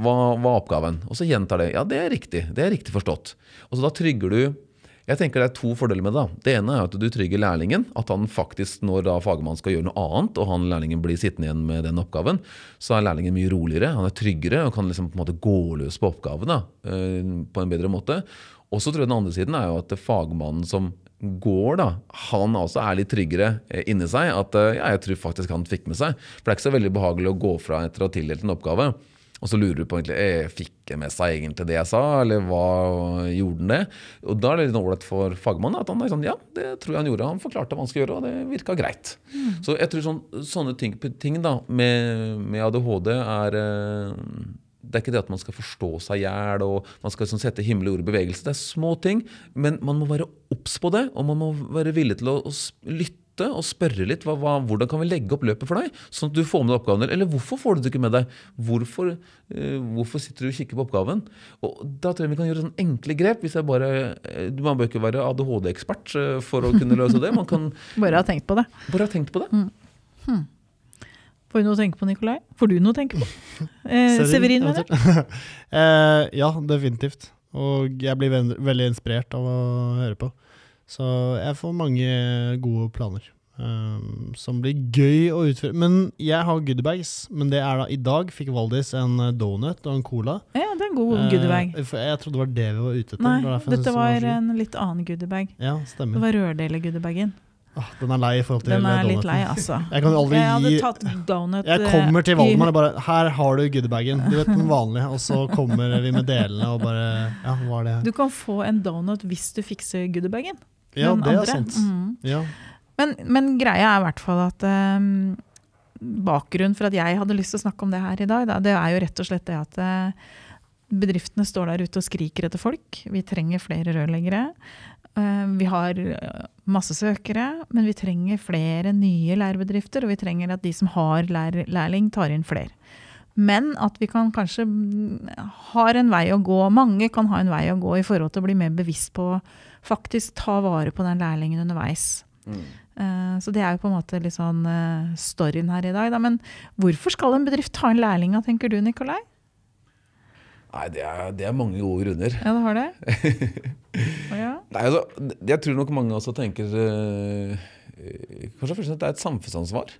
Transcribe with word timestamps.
hva 0.00 0.12
er 0.32 0.46
oppgaven? 0.48 1.02
Og 1.12 1.18
så 1.18 1.26
gjentar 1.28 1.60
det. 1.60 1.74
Ja, 1.74 1.82
det 1.84 1.98
er 2.00 2.12
riktig. 2.12 2.46
Det 2.56 2.62
er 2.64 2.70
riktig 2.72 2.94
forstått. 2.94 3.34
Og 3.68 3.76
så 3.76 3.84
da 3.84 3.92
trygger 3.92 4.32
du 4.32 4.44
Jeg 5.04 5.18
tenker 5.20 5.42
det 5.42 5.50
er 5.50 5.56
to 5.58 5.74
fordeler 5.76 6.00
med 6.00 6.14
det. 6.16 6.22
da. 6.22 6.40
Det 6.46 6.52
ene 6.56 6.78
er 6.78 6.86
at 6.86 6.94
du 6.96 7.04
trygger 7.12 7.36
lærlingen. 7.36 7.82
At 7.92 8.08
han 8.08 8.24
faktisk, 8.24 8.80
når 8.88 9.04
da 9.04 9.18
fagmannen 9.20 9.60
skal 9.60 9.74
gjøre 9.74 9.90
noe 9.90 10.00
annet, 10.00 10.40
og 10.40 10.48
han 10.48 10.64
lærlingen 10.70 11.02
blir 11.04 11.18
sittende 11.20 11.50
igjen 11.50 11.60
med 11.68 11.84
den 11.84 12.00
oppgaven, 12.00 12.38
så 12.80 12.96
er 12.96 13.04
lærlingen 13.04 13.36
mye 13.36 13.50
roligere, 13.52 13.92
han 13.92 14.08
er 14.08 14.16
tryggere 14.16 14.62
og 14.64 14.72
kan 14.72 14.88
liksom 14.88 15.10
på 15.10 15.18
en 15.18 15.20
måte 15.20 15.36
gå 15.44 15.58
løs 15.82 16.00
på 16.00 16.08
oppgaven 16.08 16.48
da, 16.48 16.58
eh, 16.88 17.20
på 17.20 17.60
en 17.60 17.74
bedre 17.74 17.92
måte. 17.92 18.22
Og 18.74 18.82
så 18.82 18.90
tror 18.90 19.04
jeg 19.04 19.10
den 19.10 19.16
andre 19.16 19.34
siden 19.36 19.56
er 19.58 19.70
jo 19.70 19.80
at 19.80 19.96
fagmannen 20.02 20.66
som 20.68 20.92
går, 21.24 21.78
da, 21.80 21.88
han 22.28 22.56
også 22.58 22.82
er 22.82 22.98
litt 22.98 23.10
tryggere 23.12 23.56
eh, 23.72 23.86
inni 23.90 24.08
seg. 24.10 24.32
At 24.34 24.56
eh, 24.58 24.74
ja, 24.78 24.92
jeg 24.94 25.04
tror 25.06 25.22
faktisk 25.28 25.54
han 25.54 25.66
fikk 25.68 25.88
med 25.90 25.98
seg. 26.00 26.18
For 26.18 26.44
det 26.44 26.52
er 26.52 26.58
ikke 26.58 26.68
så 26.68 26.76
veldig 26.76 26.94
behagelig 26.94 27.32
å 27.32 27.40
gå 27.46 27.56
fra 27.62 27.84
etter 27.86 28.04
å 28.04 28.10
ha 28.10 28.14
tildelt 28.14 28.44
en 28.44 28.54
oppgave. 28.56 28.92
Og 29.44 29.50
så 29.50 29.58
lurer 29.60 29.82
du 29.82 29.84
på 29.88 29.98
egentlig, 29.98 30.16
jeg 30.16 30.52
fikk 30.54 30.92
med 31.00 31.12
seg 31.12 31.34
egentlig 31.34 31.66
det 31.68 31.74
jeg 31.76 31.88
sa, 31.90 32.00
eller 32.22 32.44
hva 32.48 33.26
gjorde 33.28 33.58
han 33.60 33.72
det? 33.74 33.80
Og 34.24 34.38
da 34.40 34.52
er 34.52 34.60
det 34.60 34.66
litt 34.70 34.78
ålreit 34.78 35.04
for 35.04 35.34
fagmannen 35.36 35.82
at 35.82 35.90
han 35.92 36.00
er 36.00 36.12
sånn, 36.12 36.24
ja, 36.24 36.36
det 36.56 36.68
tror 36.80 36.94
jeg 36.94 37.02
han 37.02 37.10
gjorde. 37.10 37.28
Han 37.34 37.42
forklarte 37.42 37.76
hva 37.76 37.84
han 37.84 37.90
skulle 37.90 38.06
gjøre, 38.06 38.20
og 38.20 38.24
det 38.24 38.32
virka 38.54 38.76
greit. 38.78 39.16
Så 39.66 39.76
jeg 39.76 39.90
tror 39.92 40.06
sånn, 40.06 40.22
sånne 40.48 40.76
ting, 40.80 40.96
ting 41.20 41.40
da, 41.44 41.58
med, 41.68 42.40
med 42.40 42.64
ADHD 42.70 43.10
er 43.18 43.58
eh, 43.60 44.14
det 44.94 45.00
er 45.00 45.04
ikke 45.04 45.16
det 45.16 45.24
at 45.24 45.32
man 45.34 45.42
skal 45.42 45.56
forstå 45.58 45.90
seg 46.06 46.22
i 46.22 46.24
hjel 46.24 46.62
og 46.64 46.86
man 47.02 47.12
skal 47.14 47.28
sånn 47.30 47.42
sette 47.42 47.64
himmel 47.66 47.90
og 47.90 47.96
jord 47.98 48.06
i 48.06 48.08
bevegelse. 48.12 48.46
Det 48.46 48.54
er 48.54 48.60
små 48.62 48.94
ting, 49.02 49.24
men 49.58 49.80
man 49.84 49.98
må 49.98 50.06
være 50.10 50.30
obs 50.54 50.78
på 50.80 50.94
det, 50.94 51.08
og 51.18 51.26
man 51.32 51.40
må 51.42 51.50
være 51.74 51.92
villig 51.96 52.20
til 52.22 52.30
å, 52.30 52.38
å 52.46 52.54
lytte 52.94 53.20
og 53.50 53.64
spørre 53.66 54.04
litt. 54.06 54.22
Hva, 54.22 54.36
hva, 54.38 54.52
hvordan 54.62 54.86
kan 54.86 55.00
vi 55.02 55.08
legge 55.10 55.34
opp 55.34 55.42
løpet 55.42 55.66
for 55.66 55.80
deg, 55.82 55.88
sånn 56.14 56.30
at 56.30 56.36
du 56.38 56.44
får 56.46 56.62
med 56.62 56.70
deg 56.70 56.76
oppgaven? 56.78 57.08
Eller 57.10 57.26
hvorfor 57.32 57.58
får 57.58 57.74
du 57.74 57.82
det 57.82 57.90
ikke 57.90 58.02
med 58.04 58.14
deg? 58.14 58.36
Hvorfor, 58.68 59.10
uh, 59.16 59.78
hvorfor 59.96 60.22
sitter 60.22 60.46
du 60.46 60.52
og 60.52 60.58
kikker 60.60 60.78
på 60.78 60.84
oppgaven? 60.86 61.24
Og 61.66 61.80
Da 61.98 62.12
tror 62.14 62.28
jeg 62.28 62.34
vi 62.36 62.38
kan 62.38 62.46
gjøre 62.52 62.62
sånne 62.62 62.84
enkle 62.86 63.18
grep. 63.18 63.42
hvis 63.42 63.58
jeg 63.58 63.66
bare, 63.66 63.90
eh, 64.22 64.50
Man 64.54 64.78
bør 64.78 64.86
ikke 64.86 65.02
være 65.02 65.26
ADHD-ekspert 65.26 66.14
eh, 66.22 66.38
for 66.46 66.62
å 66.62 66.70
kunne 66.78 66.94
løse 67.02 67.18
det. 67.18 67.34
Man 67.34 67.50
kan 67.50 67.72
Bare 68.06 68.22
ha 68.22 68.26
tenkt 68.30 68.46
på 68.46 68.54
det. 68.60 68.68
bare 68.94 69.08
ha 69.08 69.10
tenkt 69.10 69.34
på 69.34 69.42
det. 69.42 69.64
Får 71.54 71.62
du 71.62 71.68
noe 71.68 71.76
å 71.76 71.78
tenke 71.78 71.98
på, 72.00 72.06
Nikolai? 72.08 72.40
Får 72.58 72.66
du 72.66 72.80
noe 72.82 72.90
å 72.90 72.96
tenke 72.96 73.20
på? 73.20 73.26
Eh, 73.86 74.16
Severin, 74.26 74.64
mener 74.66 74.80
jeg. 74.82 75.22
eh, 75.78 76.22
ja, 76.40 76.48
definitivt. 76.66 77.28
Og 77.54 78.02
jeg 78.02 78.18
blir 78.18 78.32
veldig 78.58 78.88
inspirert 78.90 79.36
av 79.38 79.46
å 79.46 79.60
høre 80.00 80.18
på. 80.18 80.32
Så 80.90 81.06
jeg 81.38 81.54
får 81.60 81.76
mange 81.78 82.08
gode 82.64 82.88
planer. 82.96 83.30
Um, 83.54 84.32
som 84.34 84.58
blir 84.64 84.74
gøy 84.90 85.28
å 85.30 85.44
utføre. 85.52 85.78
Men 85.78 86.08
jeg 86.18 86.42
har 86.42 86.64
goodiebags. 86.66 87.14
Men 87.30 87.54
det 87.54 87.62
er 87.62 87.84
da 87.84 87.86
i 87.86 88.00
dag 88.02 88.34
fikk 88.34 88.50
Valdis 88.56 88.90
en 88.98 89.14
eh, 89.22 89.30
donut 89.38 89.78
og 89.86 89.92
en 89.92 90.02
cola. 90.02 90.40
Ja, 90.58 90.72
det 90.74 90.88
er 90.88 90.90
en 90.90 90.98
god 90.98 91.14
goodiebag. 91.30 91.78
Uh, 91.78 91.86
for 91.86 92.02
jeg 92.02 92.18
trodde 92.24 92.34
det 92.34 92.42
var 92.42 92.52
det 92.58 92.68
vi 92.72 92.82
var 92.88 92.98
ute 92.98 93.14
etter. 93.14 93.24
Nei, 93.30 93.56
dette 93.76 93.94
var 93.94 94.18
var 94.18 94.30
en 94.34 94.52
litt 94.58 94.74
annen 94.74 95.06
goodiebag. 95.06 95.54
Ja, 95.62 95.78
stemmer. 95.86 96.18
Det 96.18 96.26
var 96.26 96.40
rørdeler-goodiebagen. 96.40 97.36
Ah, 97.76 97.88
den 97.98 98.12
er 98.14 98.20
lei 98.22 98.32
i 98.38 98.42
forhold 98.46 98.62
til 98.62 98.70
Den 98.70 98.84
er 98.86 99.02
litt 99.02 99.16
donuten. 99.18 99.30
lei, 99.32 99.38
altså. 99.50 99.76
Jeg 99.90 100.02
kan 100.04 100.12
aldri 100.14 100.38
gi 100.38 101.14
donut 101.26 101.66
Jeg 101.66 101.80
eh, 101.80 101.90
kommer 101.90 102.22
til 102.22 102.34
i- 102.34 102.38
Valdemar 102.38 102.68
og 102.70 102.74
bare 102.74 102.90
'Her 103.00 103.28
har 103.30 103.56
du 103.56 103.62
goodiebagen'. 103.68 104.30
Du 104.30 104.36
vet 104.36 104.46
den 104.46 104.68
vanlige. 104.68 105.08
Og 105.10 105.18
så 105.18 105.48
kommer 105.50 106.00
vi 106.00 106.12
med 106.12 106.26
delene 106.26 106.68
og 106.70 106.80
bare 106.82 107.32
Ja, 107.44 107.56
hva 107.56 107.80
er 107.80 107.84
det 107.84 107.94
her? 107.94 108.02
Du 108.04 108.12
kan 108.12 108.30
få 108.30 108.62
en 108.64 108.80
donut 108.82 109.22
hvis 109.26 109.52
du 109.54 109.62
fikser 109.62 110.06
goodiebagen. 110.12 110.54
Ja, 110.94 111.08
Den 111.16 111.20
det 111.22 111.32
er 111.32 111.38
andre. 111.40 111.46
sant. 111.46 111.74
Mm. 111.82 112.16
Ja. 112.22 112.44
Men, 112.96 113.16
men 113.26 113.58
greia 113.58 113.96
er 113.96 114.00
i 114.00 114.04
hvert 114.04 114.20
fall 114.20 114.38
at 114.46 114.62
um, 114.62 115.36
bakgrunnen 116.00 116.76
for 116.76 116.86
at 116.86 116.92
jeg 116.94 117.18
hadde 117.18 117.34
lyst 117.36 117.50
til 117.54 117.58
å 117.58 117.64
snakke 117.70 117.82
om 117.82 117.90
det 117.90 118.00
her 118.00 118.22
i 118.22 118.26
dag, 118.26 118.46
da, 118.46 118.60
det 118.60 118.70
er 118.70 118.88
jo 118.94 119.00
rett 119.02 119.18
og 119.20 119.26
slett 119.26 119.44
det 119.46 119.56
at 119.58 119.78
uh, 119.78 120.12
bedriftene 120.94 121.44
står 121.44 121.72
der 121.72 121.82
ute 121.88 121.98
og 121.98 122.04
skriker 122.06 122.46
etter 122.46 122.60
folk. 122.60 123.02
Vi 123.10 123.22
trenger 123.26 123.58
flere 123.58 123.94
rørleggere. 123.96 124.52
Eh, 125.14 125.46
vi 125.60 125.66
har 125.70 125.98
eh, 125.98 126.46
masse 126.66 126.94
søkere, 126.98 127.46
men 127.70 127.86
vi 127.86 127.94
trenger 127.94 128.40
flere 128.42 128.92
nye 128.96 129.36
lærebedrifter, 129.38 130.02
og 130.02 130.10
vi 130.10 130.18
trenger 130.18 130.54
at 130.54 130.64
de 130.64 130.72
som 130.74 130.90
har 130.90 131.28
lær 131.30 131.60
lærling, 131.70 132.10
tar 132.14 132.34
inn 132.34 132.46
flere. 132.46 132.72
Men 133.34 133.72
at 133.82 133.98
vi 133.98 134.08
kan 134.10 134.30
kanskje 134.34 134.66
mm, 134.66 135.34
har 135.74 135.98
en 135.98 136.10
vei 136.10 136.26
å 136.34 136.38
gå, 136.42 136.60
mange 136.70 137.10
kan 137.14 137.30
ha 137.30 137.42
en 137.42 137.52
vei 137.52 137.66
å 137.70 137.78
gå 137.82 137.98
i 137.98 138.06
forhold 138.06 138.34
til 138.34 138.42
å 138.42 138.46
bli 138.48 138.56
mer 138.58 138.74
bevisst 138.74 139.12
på 139.14 139.34
å 139.36 139.42
faktisk 139.84 140.34
ta 140.38 140.60
vare 140.64 140.94
på 140.94 141.06
den 141.06 141.22
lærlingen 141.22 141.62
underveis. 141.62 142.24
Mm. 142.46 142.64
Så 143.42 143.50
det 143.50 143.64
er 143.64 143.74
jo 143.74 143.80
på 143.82 143.88
en 143.90 143.96
måte 143.96 144.20
litt 144.22 144.36
sånn 144.36 144.60
eh, 144.70 145.14
storyen 145.18 145.72
her 145.74 145.82
i 145.88 145.92
dag. 145.92 146.14
Men 146.22 146.38
hvorfor 146.78 147.10
skal 147.16 147.34
en 147.34 147.46
bedrift 147.46 147.74
ta 147.74 147.90
inn 147.90 147.98
lærlinger, 147.98 148.44
tenker 148.46 148.70
du 148.70 148.78
Nikolai? 148.78 149.18
Nei, 150.74 150.88
det 150.90 151.02
er, 151.06 151.28
det 151.38 151.46
er 151.46 151.54
mange 151.54 151.78
gode 151.78 152.08
grunner. 152.08 152.34
Ja, 152.42 152.54
det 152.56 152.64
har 152.66 152.80
det? 152.80 152.88
Ja. 154.34 154.56
Nei, 154.74 154.80
altså, 154.88 155.04
jeg 155.46 155.60
tror 155.62 155.76
nok 155.78 155.90
mange 155.94 156.16
også 156.16 156.32
tenker 156.34 156.72
eh, 156.80 157.52
Kanskje 157.94 158.48
først 158.58 158.72
og 158.72 158.78
fremst 158.80 158.94
at 158.96 158.98
det 159.04 159.06
er 159.06 159.12
et 159.14 159.22
samfunnsansvar. 159.22 159.92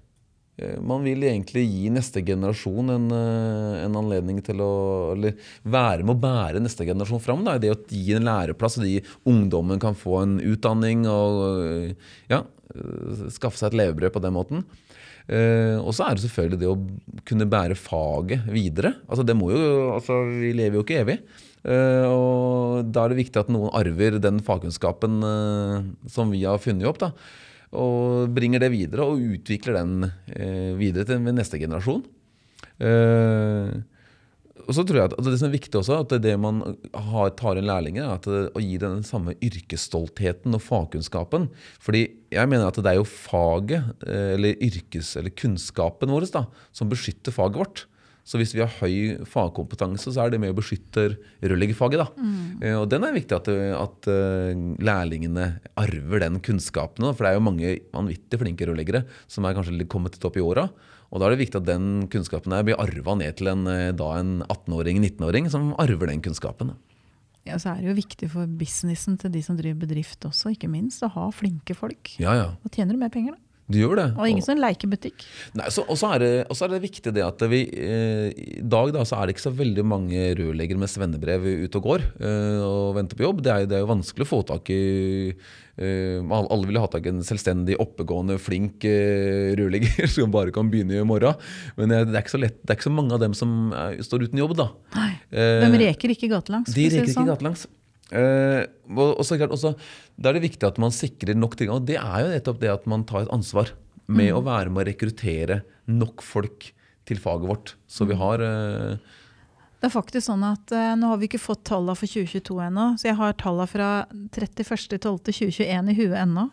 Eh, 0.59 0.81
Man 0.83 1.05
vil 1.07 1.23
egentlig 1.29 1.63
gi 1.71 1.93
neste 1.95 2.25
generasjon 2.27 2.91
en, 2.91 3.07
en 3.15 3.99
anledning 4.01 4.41
til 4.43 4.59
å 4.67 4.73
Eller 5.15 5.39
være 5.63 6.03
med 6.03 6.17
å 6.17 6.23
bære 6.27 6.65
neste 6.65 6.89
generasjon 6.89 7.23
fram. 7.23 7.47
Da. 7.47 7.55
Det 7.63 7.71
å 7.71 7.79
gi 7.87 8.17
en 8.19 8.27
læreplass, 8.27 8.81
og 8.81 8.89
de 8.89 8.97
ungdommen 9.31 9.79
kan 9.83 9.95
få 9.95 10.19
en 10.25 10.35
utdanning 10.43 11.07
og 11.07 11.95
ja, 12.35 12.43
skaffe 13.31 13.61
seg 13.63 13.71
et 13.71 13.79
levebrød 13.85 14.17
på 14.19 14.25
den 14.27 14.35
måten. 14.35 14.67
Eh, 15.25 15.79
og 15.81 15.95
så 15.97 16.05
er 16.05 16.17
det 16.17 16.25
selvfølgelig 16.27 16.61
det 16.61 16.69
å 16.69 16.81
kunne 17.29 17.49
bære 17.49 17.79
faget 17.79 18.45
videre. 18.53 18.95
Altså 19.09 19.25
det 19.27 19.37
må 19.39 19.51
jo, 19.55 19.65
altså 19.95 20.21
Vi 20.29 20.53
lever 20.57 20.81
jo 20.81 20.85
ikke 20.87 21.01
evig. 21.05 21.19
Uh, 21.65 22.05
og 22.13 22.91
Da 22.93 23.07
er 23.07 23.15
det 23.15 23.23
viktig 23.23 23.41
at 23.41 23.49
noen 23.49 23.73
arver 23.73 24.19
den 24.21 24.43
fagkunnskapen 24.45 25.15
uh, 25.25 25.79
som 26.13 26.29
vi 26.29 26.43
har 26.45 26.61
funnet 26.61 26.85
opp. 26.91 27.01
da, 27.01 27.09
Og 27.73 28.29
bringer 28.37 28.61
det 28.61 28.69
videre 28.75 29.07
og 29.09 29.23
utvikler 29.39 29.79
den 29.81 30.11
videre 30.77 31.09
til 31.09 31.25
neste 31.25 31.57
generasjon. 31.63 32.05
Eh, 32.83 33.71
og 34.67 34.75
så 34.77 34.85
tror 34.87 34.99
jeg 34.99 35.09
at 35.11 35.15
altså 35.19 35.31
Det 35.33 35.39
som 35.41 35.49
er 35.49 35.55
viktig 35.57 35.79
også, 35.81 36.01
at 36.05 36.15
det 36.25 36.35
man 36.41 36.61
har, 36.93 37.31
tar 37.39 37.61
inn 37.61 37.69
lærlinger, 37.69 38.05
er 38.05 38.19
at 38.19 38.29
det, 38.29 38.43
å 38.57 38.63
gi 38.63 38.77
den 38.83 39.03
samme 39.07 39.35
yrkesstoltheten 39.45 40.55
og 40.57 40.63
fagkunnskapen. 40.65 41.49
Fordi 41.83 42.05
jeg 42.35 42.51
mener 42.51 42.69
at 42.69 42.79
det 42.81 42.93
er 42.93 43.01
jo 43.01 43.09
faget, 43.09 43.91
eh, 44.07 44.35
eller 44.37 44.55
yrkes- 44.65 45.17
eller 45.21 45.31
kunnskapen 45.31 46.13
vår, 46.13 46.31
da, 46.33 46.47
som 46.73 46.89
beskytter 46.93 47.35
faget 47.35 47.61
vårt. 47.61 47.85
Så 48.25 48.39
hvis 48.41 48.55
vi 48.57 48.63
har 48.65 48.73
høy 48.81 49.21
fagkompetanse, 49.29 50.09
så 50.09 50.23
er 50.25 50.31
det 50.33 50.39
med 50.41 50.55
å 50.55 50.57
beskytte 50.57 51.11
rørleggerfaget. 51.45 52.01
da. 52.01 52.07
Eh, 52.65 52.75
Og 52.81 52.89
den 52.89 53.05
er 53.05 53.13
viktig 53.13 53.37
at, 53.37 53.49
at 53.53 54.09
eh, 54.09 54.55
lærlingene 54.81 55.61
arver 55.77 56.21
den 56.25 56.41
kunnskapen. 56.41 57.05
For 57.13 57.21
det 57.21 57.35
er 57.35 57.37
jo 57.37 57.45
mange 57.45 57.75
vanvittig 57.93 58.41
flinke 58.41 58.65
rørleggere 58.65 59.05
som 59.29 59.45
er 59.45 59.53
kanskje 59.53 59.87
kommet 59.87 60.17
litt 60.17 60.25
opp 60.25 60.39
i 60.41 60.45
åra. 60.45 60.71
Og 61.15 61.23
da 61.23 61.29
er 61.29 61.37
det 61.37 61.45
viktig 61.45 61.61
at 61.61 61.69
den 61.69 62.09
kunnskapen 62.11 62.51
der 62.51 62.65
blir 62.67 62.81
arva 62.83 63.15
ned 63.15 63.39
til 63.39 63.53
en, 63.53 63.69
eh, 63.71 63.95
en 63.95 64.43
18-åring, 64.51 64.99
19-åring, 64.99 65.47
som 65.53 65.71
arver 65.79 66.11
den 66.11 66.25
kunnskapen. 66.25 66.75
ja, 67.47 67.59
så 67.59 67.75
er 67.75 67.83
det 67.83 67.91
jo 67.93 68.01
viktig 68.01 68.31
for 68.33 68.49
businessen 68.49 69.19
til 69.21 69.31
de 69.31 69.43
som 69.45 69.57
driver 69.57 69.87
bedrift 69.87 70.25
også, 70.25 70.57
ikke 70.57 70.71
minst, 70.73 71.05
å 71.05 71.13
ha 71.13 71.31
flinke 71.31 71.77
folk. 71.77 72.17
Ja, 72.19 72.35
ja. 72.35 72.49
Da 72.65 72.73
tjener 72.73 72.97
du 72.97 73.03
mer 73.05 73.13
penger, 73.15 73.37
da. 73.37 73.44
Du 73.65 73.79
gjør 73.81 73.97
det. 73.97 74.07
Og 74.21 74.27
ingen 74.29 74.45
som 74.45 74.59
leker 74.61 74.91
butikk. 74.93 75.23
Nei, 75.57 75.71
så, 75.73 75.87
og 75.89 75.97
så 75.97 76.11
er, 76.15 76.19
det- 76.21 76.47
er 76.53 76.69
det 76.75 76.83
viktig 76.83 77.13
det 77.17 77.23
at 77.25 77.41
vi 77.49 77.63
eh, 77.73 78.29
I 78.59 78.61
dag 78.61 78.93
da, 78.93 79.05
så 79.09 79.17
er 79.23 79.27
det 79.31 79.37
ikke 79.39 79.47
så 79.47 79.55
veldig 79.57 79.85
mange 79.89 80.27
rørleggere 80.37 80.77
med 80.83 80.91
svennebrev 80.93 81.47
ute 81.65 81.81
og 81.81 81.87
går 81.89 82.05
eh, 82.21 82.61
og 82.61 82.95
venter 82.99 83.17
på 83.17 83.25
jobb. 83.25 83.41
Det 83.47 83.53
er, 83.55 83.65
det 83.71 83.79
er 83.79 83.85
jo 83.87 83.93
vanskelig 83.95 84.27
å 84.27 84.31
få 84.35 84.43
tak 84.51 84.69
i 84.75 84.81
eh, 85.33 86.21
alle 86.21 86.51
alle 86.53 86.69
vil 86.69 86.79
ha 86.83 86.91
tak 86.93 87.07
i 87.09 87.13
en 87.15 87.23
selvstendig, 87.25 87.79
oppegående, 87.81 88.37
flink 88.43 88.85
eh, 88.85 89.55
rørlegger 89.59 90.09
som 90.15 90.35
bare 90.35 90.53
kan 90.55 90.69
begynne 90.73 91.01
i 91.01 91.07
morgen. 91.09 91.41
Men 91.81 91.91
eh, 91.97 92.05
det 92.05 92.19
er 92.19 92.27
ikke 92.27 92.37
så 92.37 92.43
lett, 92.45 92.61
det 92.61 92.75
er 92.75 92.79
ikke 92.81 92.91
så 92.91 92.95
mange 93.01 93.17
av 93.17 93.25
dem 93.25 93.33
som 93.39 93.73
er, 93.73 93.97
står 94.05 94.29
uten 94.29 94.45
jobb. 94.45 94.53
da. 94.61 94.69
Nei. 94.99 95.09
Eh, 95.33 95.65
De 95.73 95.81
reker 95.87 96.13
ikke 96.15 96.29
gatelangs. 96.37 96.69
de 96.77 96.85
reker 96.91 97.09
ikke 97.09 97.17
sånn. 97.17 97.33
gatelangs. 97.33 97.65
Eh, 98.15 98.61
og, 98.95 99.19
og 99.19 99.25
så 99.27 99.37
klart, 99.41 99.51
også, 99.55 99.75
Da 100.21 100.31
er 100.31 100.37
det 100.39 100.45
viktig 100.47 100.69
at 100.69 100.79
man 100.79 100.93
sikrer 100.95 101.35
nok 101.35 101.57
tilgang. 101.59 101.81
Og 101.83 101.87
det 101.89 101.97
er 101.99 102.21
jo 102.23 102.31
nettopp 102.31 102.61
det 102.63 102.71
at 102.71 102.87
man 102.91 103.03
tar 103.09 103.25
et 103.27 103.33
ansvar 103.35 103.73
med 104.07 104.31
Mm. 104.31 104.37
å 104.39 104.45
være 104.45 104.71
med 104.71 104.85
å 104.85 104.89
rekruttere 104.93 105.63
nok 105.89 106.23
folk 106.23 106.73
til 107.07 107.17
faget 107.19 107.49
vårt. 107.49 107.75
Så 107.89 108.05
Mm. 108.05 108.09
vi 108.09 108.15
har 108.21 108.39
uh, 108.45 108.97
Det 109.81 109.89
er 109.91 110.01
faktisk 110.01 110.27
sånn 110.29 110.45
at 110.45 110.73
uh, 110.73 110.95
Nå 110.97 111.09
har 111.09 111.19
vi 111.21 111.27
ikke 111.29 111.41
fått 111.41 111.65
tallene 111.65 111.97
for 111.97 112.07
2022 112.07 112.61
ennå, 112.69 112.85
så 113.01 113.09
jeg 113.11 113.17
har 113.17 113.33
tallene 113.33 113.67
fra 113.69 114.07
31.12.2021 114.13 115.91
i 115.91 115.95
huet 115.99 116.17
ennå. 116.21 116.51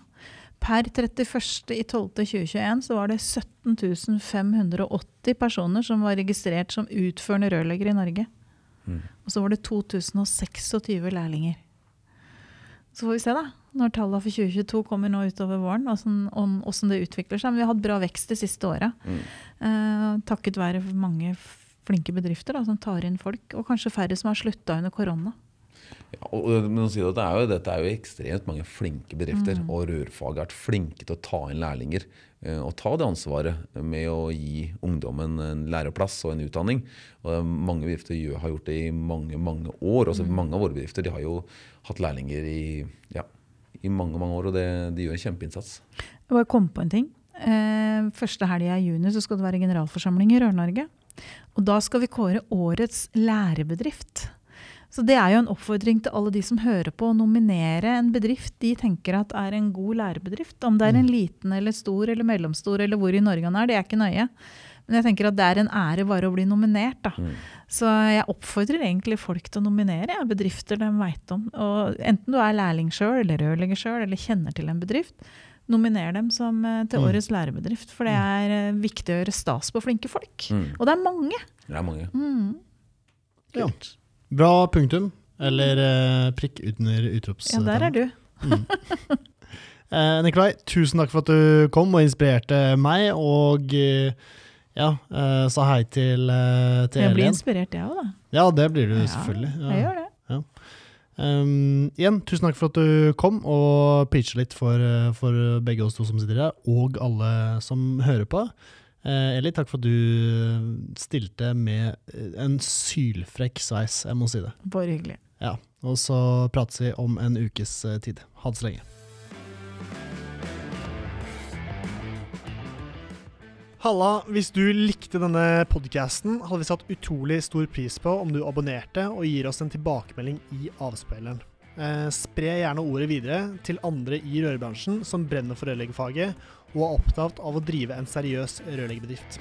Per 0.62 0.84
31.12.2021 0.84 2.82
så 2.86 2.96
var 2.98 3.08
det 3.10 3.20
17 3.20 4.20
580 4.22 5.34
personer 5.40 5.82
som 5.86 6.04
var 6.06 6.16
registrert 6.20 6.72
som 6.72 6.88
utførende 6.88 7.50
rørleggere 7.52 7.94
i 7.94 7.98
Norge. 7.98 8.26
Mm. 8.88 9.02
Og 9.26 9.32
så 9.34 9.42
var 9.44 9.50
det 9.54 9.62
2026 9.68 11.12
lærlinger. 11.14 11.56
Så 12.94 13.06
får 13.08 13.14
vi 13.16 13.20
se, 13.24 13.34
da. 13.38 13.46
Når 13.78 13.94
tallene 13.96 14.20
for 14.20 14.34
2022 14.36 14.82
kommer 14.90 15.12
nå 15.14 15.22
utover 15.30 15.62
våren, 15.64 15.86
åssen 15.88 16.26
om- 16.36 16.62
åssen 16.68 16.90
det 16.92 17.08
utvikler 17.08 17.40
seg. 17.40 17.52
Men 17.54 17.56
vi 17.62 17.62
har 17.66 17.74
hatt 17.74 17.82
bra 17.82 18.00
vekst 18.04 18.28
de 18.28 18.36
siste 18.36 18.68
åra. 18.68 18.92
Mm. 19.06 19.22
Eh, 19.62 20.18
takket 20.28 20.58
være 20.60 20.82
mange 20.94 21.36
flinke 21.86 22.12
bedrifter 22.14 22.54
da, 22.54 22.64
som 22.66 22.78
tar 22.78 23.06
inn 23.06 23.18
folk, 23.18 23.40
og 23.56 23.66
kanskje 23.68 23.92
færre 23.92 24.18
som 24.18 24.28
har 24.28 24.36
slutta 24.36 24.78
under 24.78 24.92
korona. 24.92 25.34
Ja, 26.14 26.28
og, 26.34 26.44
og, 26.46 26.70
men 26.70 26.90
si 26.90 27.00
det, 27.00 27.16
det 27.16 27.24
er 27.24 27.40
jo, 27.40 27.48
dette 27.48 27.72
er 27.72 27.80
jo 27.84 27.96
ekstremt 27.96 28.48
mange 28.48 28.64
flinke 28.68 29.16
bedrifter, 29.18 29.56
Mm. 29.58 29.70
og 29.70 29.88
rørfaget 29.88 30.38
har 30.38 30.46
vært 30.46 30.52
flinke 30.52 31.06
til 31.06 31.16
å 31.16 31.22
ta 31.22 31.50
inn 31.50 31.60
lærlinger. 31.64 32.04
Eh, 32.44 32.60
Og 32.60 32.76
ta 32.76 32.96
det 32.98 33.08
ansvaret 33.08 33.76
med 33.76 34.08
å 34.10 34.32
gi 34.34 34.72
ungdommen 34.82 35.40
en 35.40 35.66
læreplass 35.72 36.20
og 36.26 36.36
en 36.36 36.46
utdanning. 36.48 36.84
Og 37.24 37.46
mange 37.46 37.88
bedrifter 37.88 38.18
har 38.40 38.50
gjort 38.50 38.66
det 38.66 38.78
i 38.88 38.92
mange 38.92 39.38
mange 39.38 39.74
år. 39.82 40.12
Også 40.12 40.26
Mm. 40.26 40.36
Mange 40.36 40.56
av 40.56 40.62
våre 40.62 40.74
bedrifter 40.74 41.04
de 41.04 41.12
har 41.12 41.22
jo 41.22 41.44
hatt 41.88 42.00
lærlinger 42.00 42.46
i, 42.46 42.86
ja, 43.14 43.24
i 43.82 43.90
mange 43.90 44.20
mange 44.20 44.38
år, 44.38 44.48
og 44.48 44.54
det, 44.54 44.96
de 44.96 45.08
gjør 45.08 45.18
en 45.18 45.26
kjempeinnsats. 45.26 45.82
Jeg 45.98 46.36
bare 46.36 46.46
kom 46.46 46.68
på 46.70 46.82
en 46.82 46.90
ting. 46.90 47.10
Eh, 47.42 48.10
første 48.14 48.46
helga 48.46 48.78
i 48.78 48.86
juni 48.92 49.12
så 49.12 49.22
skal 49.22 49.38
det 49.40 49.48
være 49.48 49.62
generalforsamling 49.64 50.32
i 50.32 50.42
Rør-Norge. 50.44 50.88
Og 51.58 51.66
da 51.66 51.80
skal 51.84 52.04
vi 52.04 52.12
kåre 52.12 52.42
årets 52.54 53.10
lærebedrift. 53.18 54.30
Så 54.92 55.06
det 55.08 55.16
er 55.16 55.30
jo 55.32 55.40
en 55.40 55.48
oppfordring 55.54 56.02
til 56.04 56.12
alle 56.12 56.32
de 56.36 56.42
som 56.44 56.58
hører 56.60 56.92
på, 56.92 57.08
å 57.12 57.16
nominere 57.16 57.94
en 57.98 58.10
bedrift 58.12 58.54
de 58.60 58.74
tenker 58.76 59.16
at 59.22 59.32
er 59.40 59.56
en 59.56 59.70
god 59.72 59.96
lærebedrift. 60.02 60.58
Om 60.68 60.78
det 60.82 60.90
er 60.90 60.98
en 61.00 61.08
liten 61.08 61.54
eller 61.56 61.72
stor 61.72 62.12
eller 62.12 62.28
mellomstor 62.28 62.84
eller 62.84 63.00
hvor 63.00 63.16
i 63.16 63.22
Norge 63.24 63.48
han 63.48 63.56
er, 63.56 63.70
det 63.72 63.78
er 63.78 63.86
ikke 63.86 64.02
nøye. 64.02 64.26
Men 64.90 64.98
jeg 64.98 65.06
tenker 65.06 65.30
at 65.30 65.38
det 65.38 65.46
er 65.48 65.60
en 65.62 65.70
ære 65.72 66.04
bare 66.10 66.28
å 66.28 66.34
bli 66.36 66.44
nominert. 66.50 66.98
da. 67.06 67.14
Mm. 67.16 67.30
Så 67.72 67.88
jeg 68.12 68.26
oppfordrer 68.34 68.84
egentlig 68.84 69.16
folk 69.22 69.48
til 69.48 69.62
å 69.62 69.64
nominere 69.70 70.18
ja, 70.18 70.26
bedrifter 70.28 70.76
de 70.82 70.90
vet 71.00 71.32
om. 71.38 71.46
Og 71.56 71.96
enten 72.12 72.36
du 72.36 72.40
er 72.44 72.58
lærling 72.58 72.90
sjøl 72.92 73.22
eller 73.22 73.40
rørlegger 73.46 73.80
sjøl 73.80 74.02
eller 74.04 74.20
kjenner 74.20 74.52
til 74.58 74.68
en 74.74 74.82
bedrift, 74.82 75.16
nominer 75.72 76.12
dem 76.18 76.28
som, 76.36 76.60
eh, 76.66 76.84
til 76.92 77.00
Mm. 77.00 77.08
årets 77.08 77.32
lærebedrift. 77.32 77.90
For 77.96 78.04
det 78.04 78.18
er 78.18 78.50
eh, 78.58 78.74
viktig 78.76 79.08
å 79.16 79.22
gjøre 79.24 79.32
stas 79.40 79.72
på 79.72 79.80
flinke 79.88 80.10
folk. 80.12 80.50
Mm. 80.52 80.76
Og 80.82 80.86
det 80.86 80.98
er 80.98 81.04
mange. 81.08 81.40
Det 81.70 81.78
er 81.80 81.88
mange. 81.88 82.10
Mm. 82.12 82.56
Ja. 83.56 83.70
Bra 84.32 84.68
punktum. 84.72 85.12
Eller 85.42 85.80
eh, 85.82 86.32
prikk 86.38 86.62
under 86.70 87.08
utropstegnet. 87.18 87.68
Ja, 87.68 87.80
der 87.80 87.86
er 87.88 87.92
du. 87.98 88.04
Mm. 88.48 88.66
Eh, 89.92 90.22
Nikolai, 90.24 90.54
tusen 90.72 91.02
takk 91.02 91.10
for 91.12 91.20
at 91.20 91.28
du 91.28 91.66
kom 91.76 91.90
og 91.98 92.06
inspirerte 92.06 92.78
meg, 92.80 93.10
og 93.12 93.74
eh, 93.76 94.14
ja, 94.80 94.86
eh, 95.12 95.50
sa 95.52 95.66
hei 95.68 95.82
til, 95.92 96.30
eh, 96.32 96.86
til 96.94 97.02
Jeg 97.04 97.12
blir 97.18 97.26
Elin. 97.26 97.34
inspirert, 97.36 97.76
jeg 97.76 97.84
òg, 97.90 97.98
da. 98.00 98.06
Ja, 98.38 98.46
det 98.56 98.70
blir 98.72 98.88
du 98.88 98.94
Ja, 99.02 99.10
selvfølgelig. 99.12 99.50
Ja. 99.60 99.74
Jeg 99.74 99.84
gjør 99.84 99.98
det. 100.00 100.08
Um, 101.22 101.92
igjen, 102.00 102.22
tusen 102.24 102.48
takk 102.48 102.56
for 102.56 102.72
at 102.72 102.80
du 102.80 103.12
kom 103.20 103.42
og 103.44 104.08
pitcha 104.16 104.40
litt 104.40 104.56
for, 104.56 104.80
eh, 104.80 105.12
for 105.20 105.60
begge 105.60 105.84
oss 105.84 106.00
to 106.00 106.08
som 106.08 106.24
sitter 106.24 106.40
her, 106.40 106.56
og 106.72 106.96
alle 107.04 107.60
som 107.62 108.00
hører 108.08 108.24
på. 108.32 108.46
Eh, 109.02 109.38
Eli, 109.40 109.50
takk 109.50 109.70
for 109.70 109.82
at 109.82 109.88
du 109.88 110.94
stilte 111.00 111.56
med 111.58 111.96
eh, 112.14 112.36
en 112.44 112.60
sylfrekk 112.62 113.62
sveis, 113.64 114.04
jeg 114.06 114.18
må 114.18 114.30
si 114.30 114.44
det. 114.44 114.54
Bare 114.70 114.94
hyggelig. 114.94 115.18
Ja, 115.42 115.56
Og 115.82 115.98
så 115.98 116.48
prates 116.54 116.82
vi 116.84 116.94
om 117.02 117.18
en 117.18 117.40
ukes 117.40 117.74
eh, 117.90 117.98
tid. 118.04 118.22
Ha 118.44 118.52
det 118.54 118.62
så 118.62 118.68
lenge. 118.70 118.88
Halla, 123.82 124.12
hvis 124.30 124.52
du 124.54 124.62
likte 124.78 125.18
denne 125.18 125.64
podcasten, 125.66 126.36
hadde 126.46 126.62
vi 126.62 126.68
satt 126.70 126.84
utrolig 126.94 127.40
stor 127.42 127.66
pris 127.66 127.96
på 127.98 128.12
om 128.14 128.30
du 128.30 128.44
abonnerte 128.46 129.08
og 129.10 129.26
gir 129.26 129.50
oss 129.50 129.64
en 129.66 129.72
tilbakemelding 129.74 130.38
i 130.54 130.70
avspilleren. 130.78 131.42
Eh, 131.82 132.10
spre 132.14 132.60
gjerne 132.60 132.84
ordet 132.84 133.08
videre 133.10 133.40
til 133.66 133.80
andre 133.88 134.20
i 134.22 134.44
rørbransjen 134.44 135.02
som 135.08 135.26
brenner 135.26 135.58
for 135.58 135.72
rørleggerfaget 135.72 136.38
og 136.74 136.82
er 136.86 136.96
opptatt 136.96 137.42
av 137.44 137.58
å 137.58 137.64
drive 137.64 137.98
en 137.98 138.08
seriøs 138.10 138.62
rørleggerbedrift. 138.68 139.40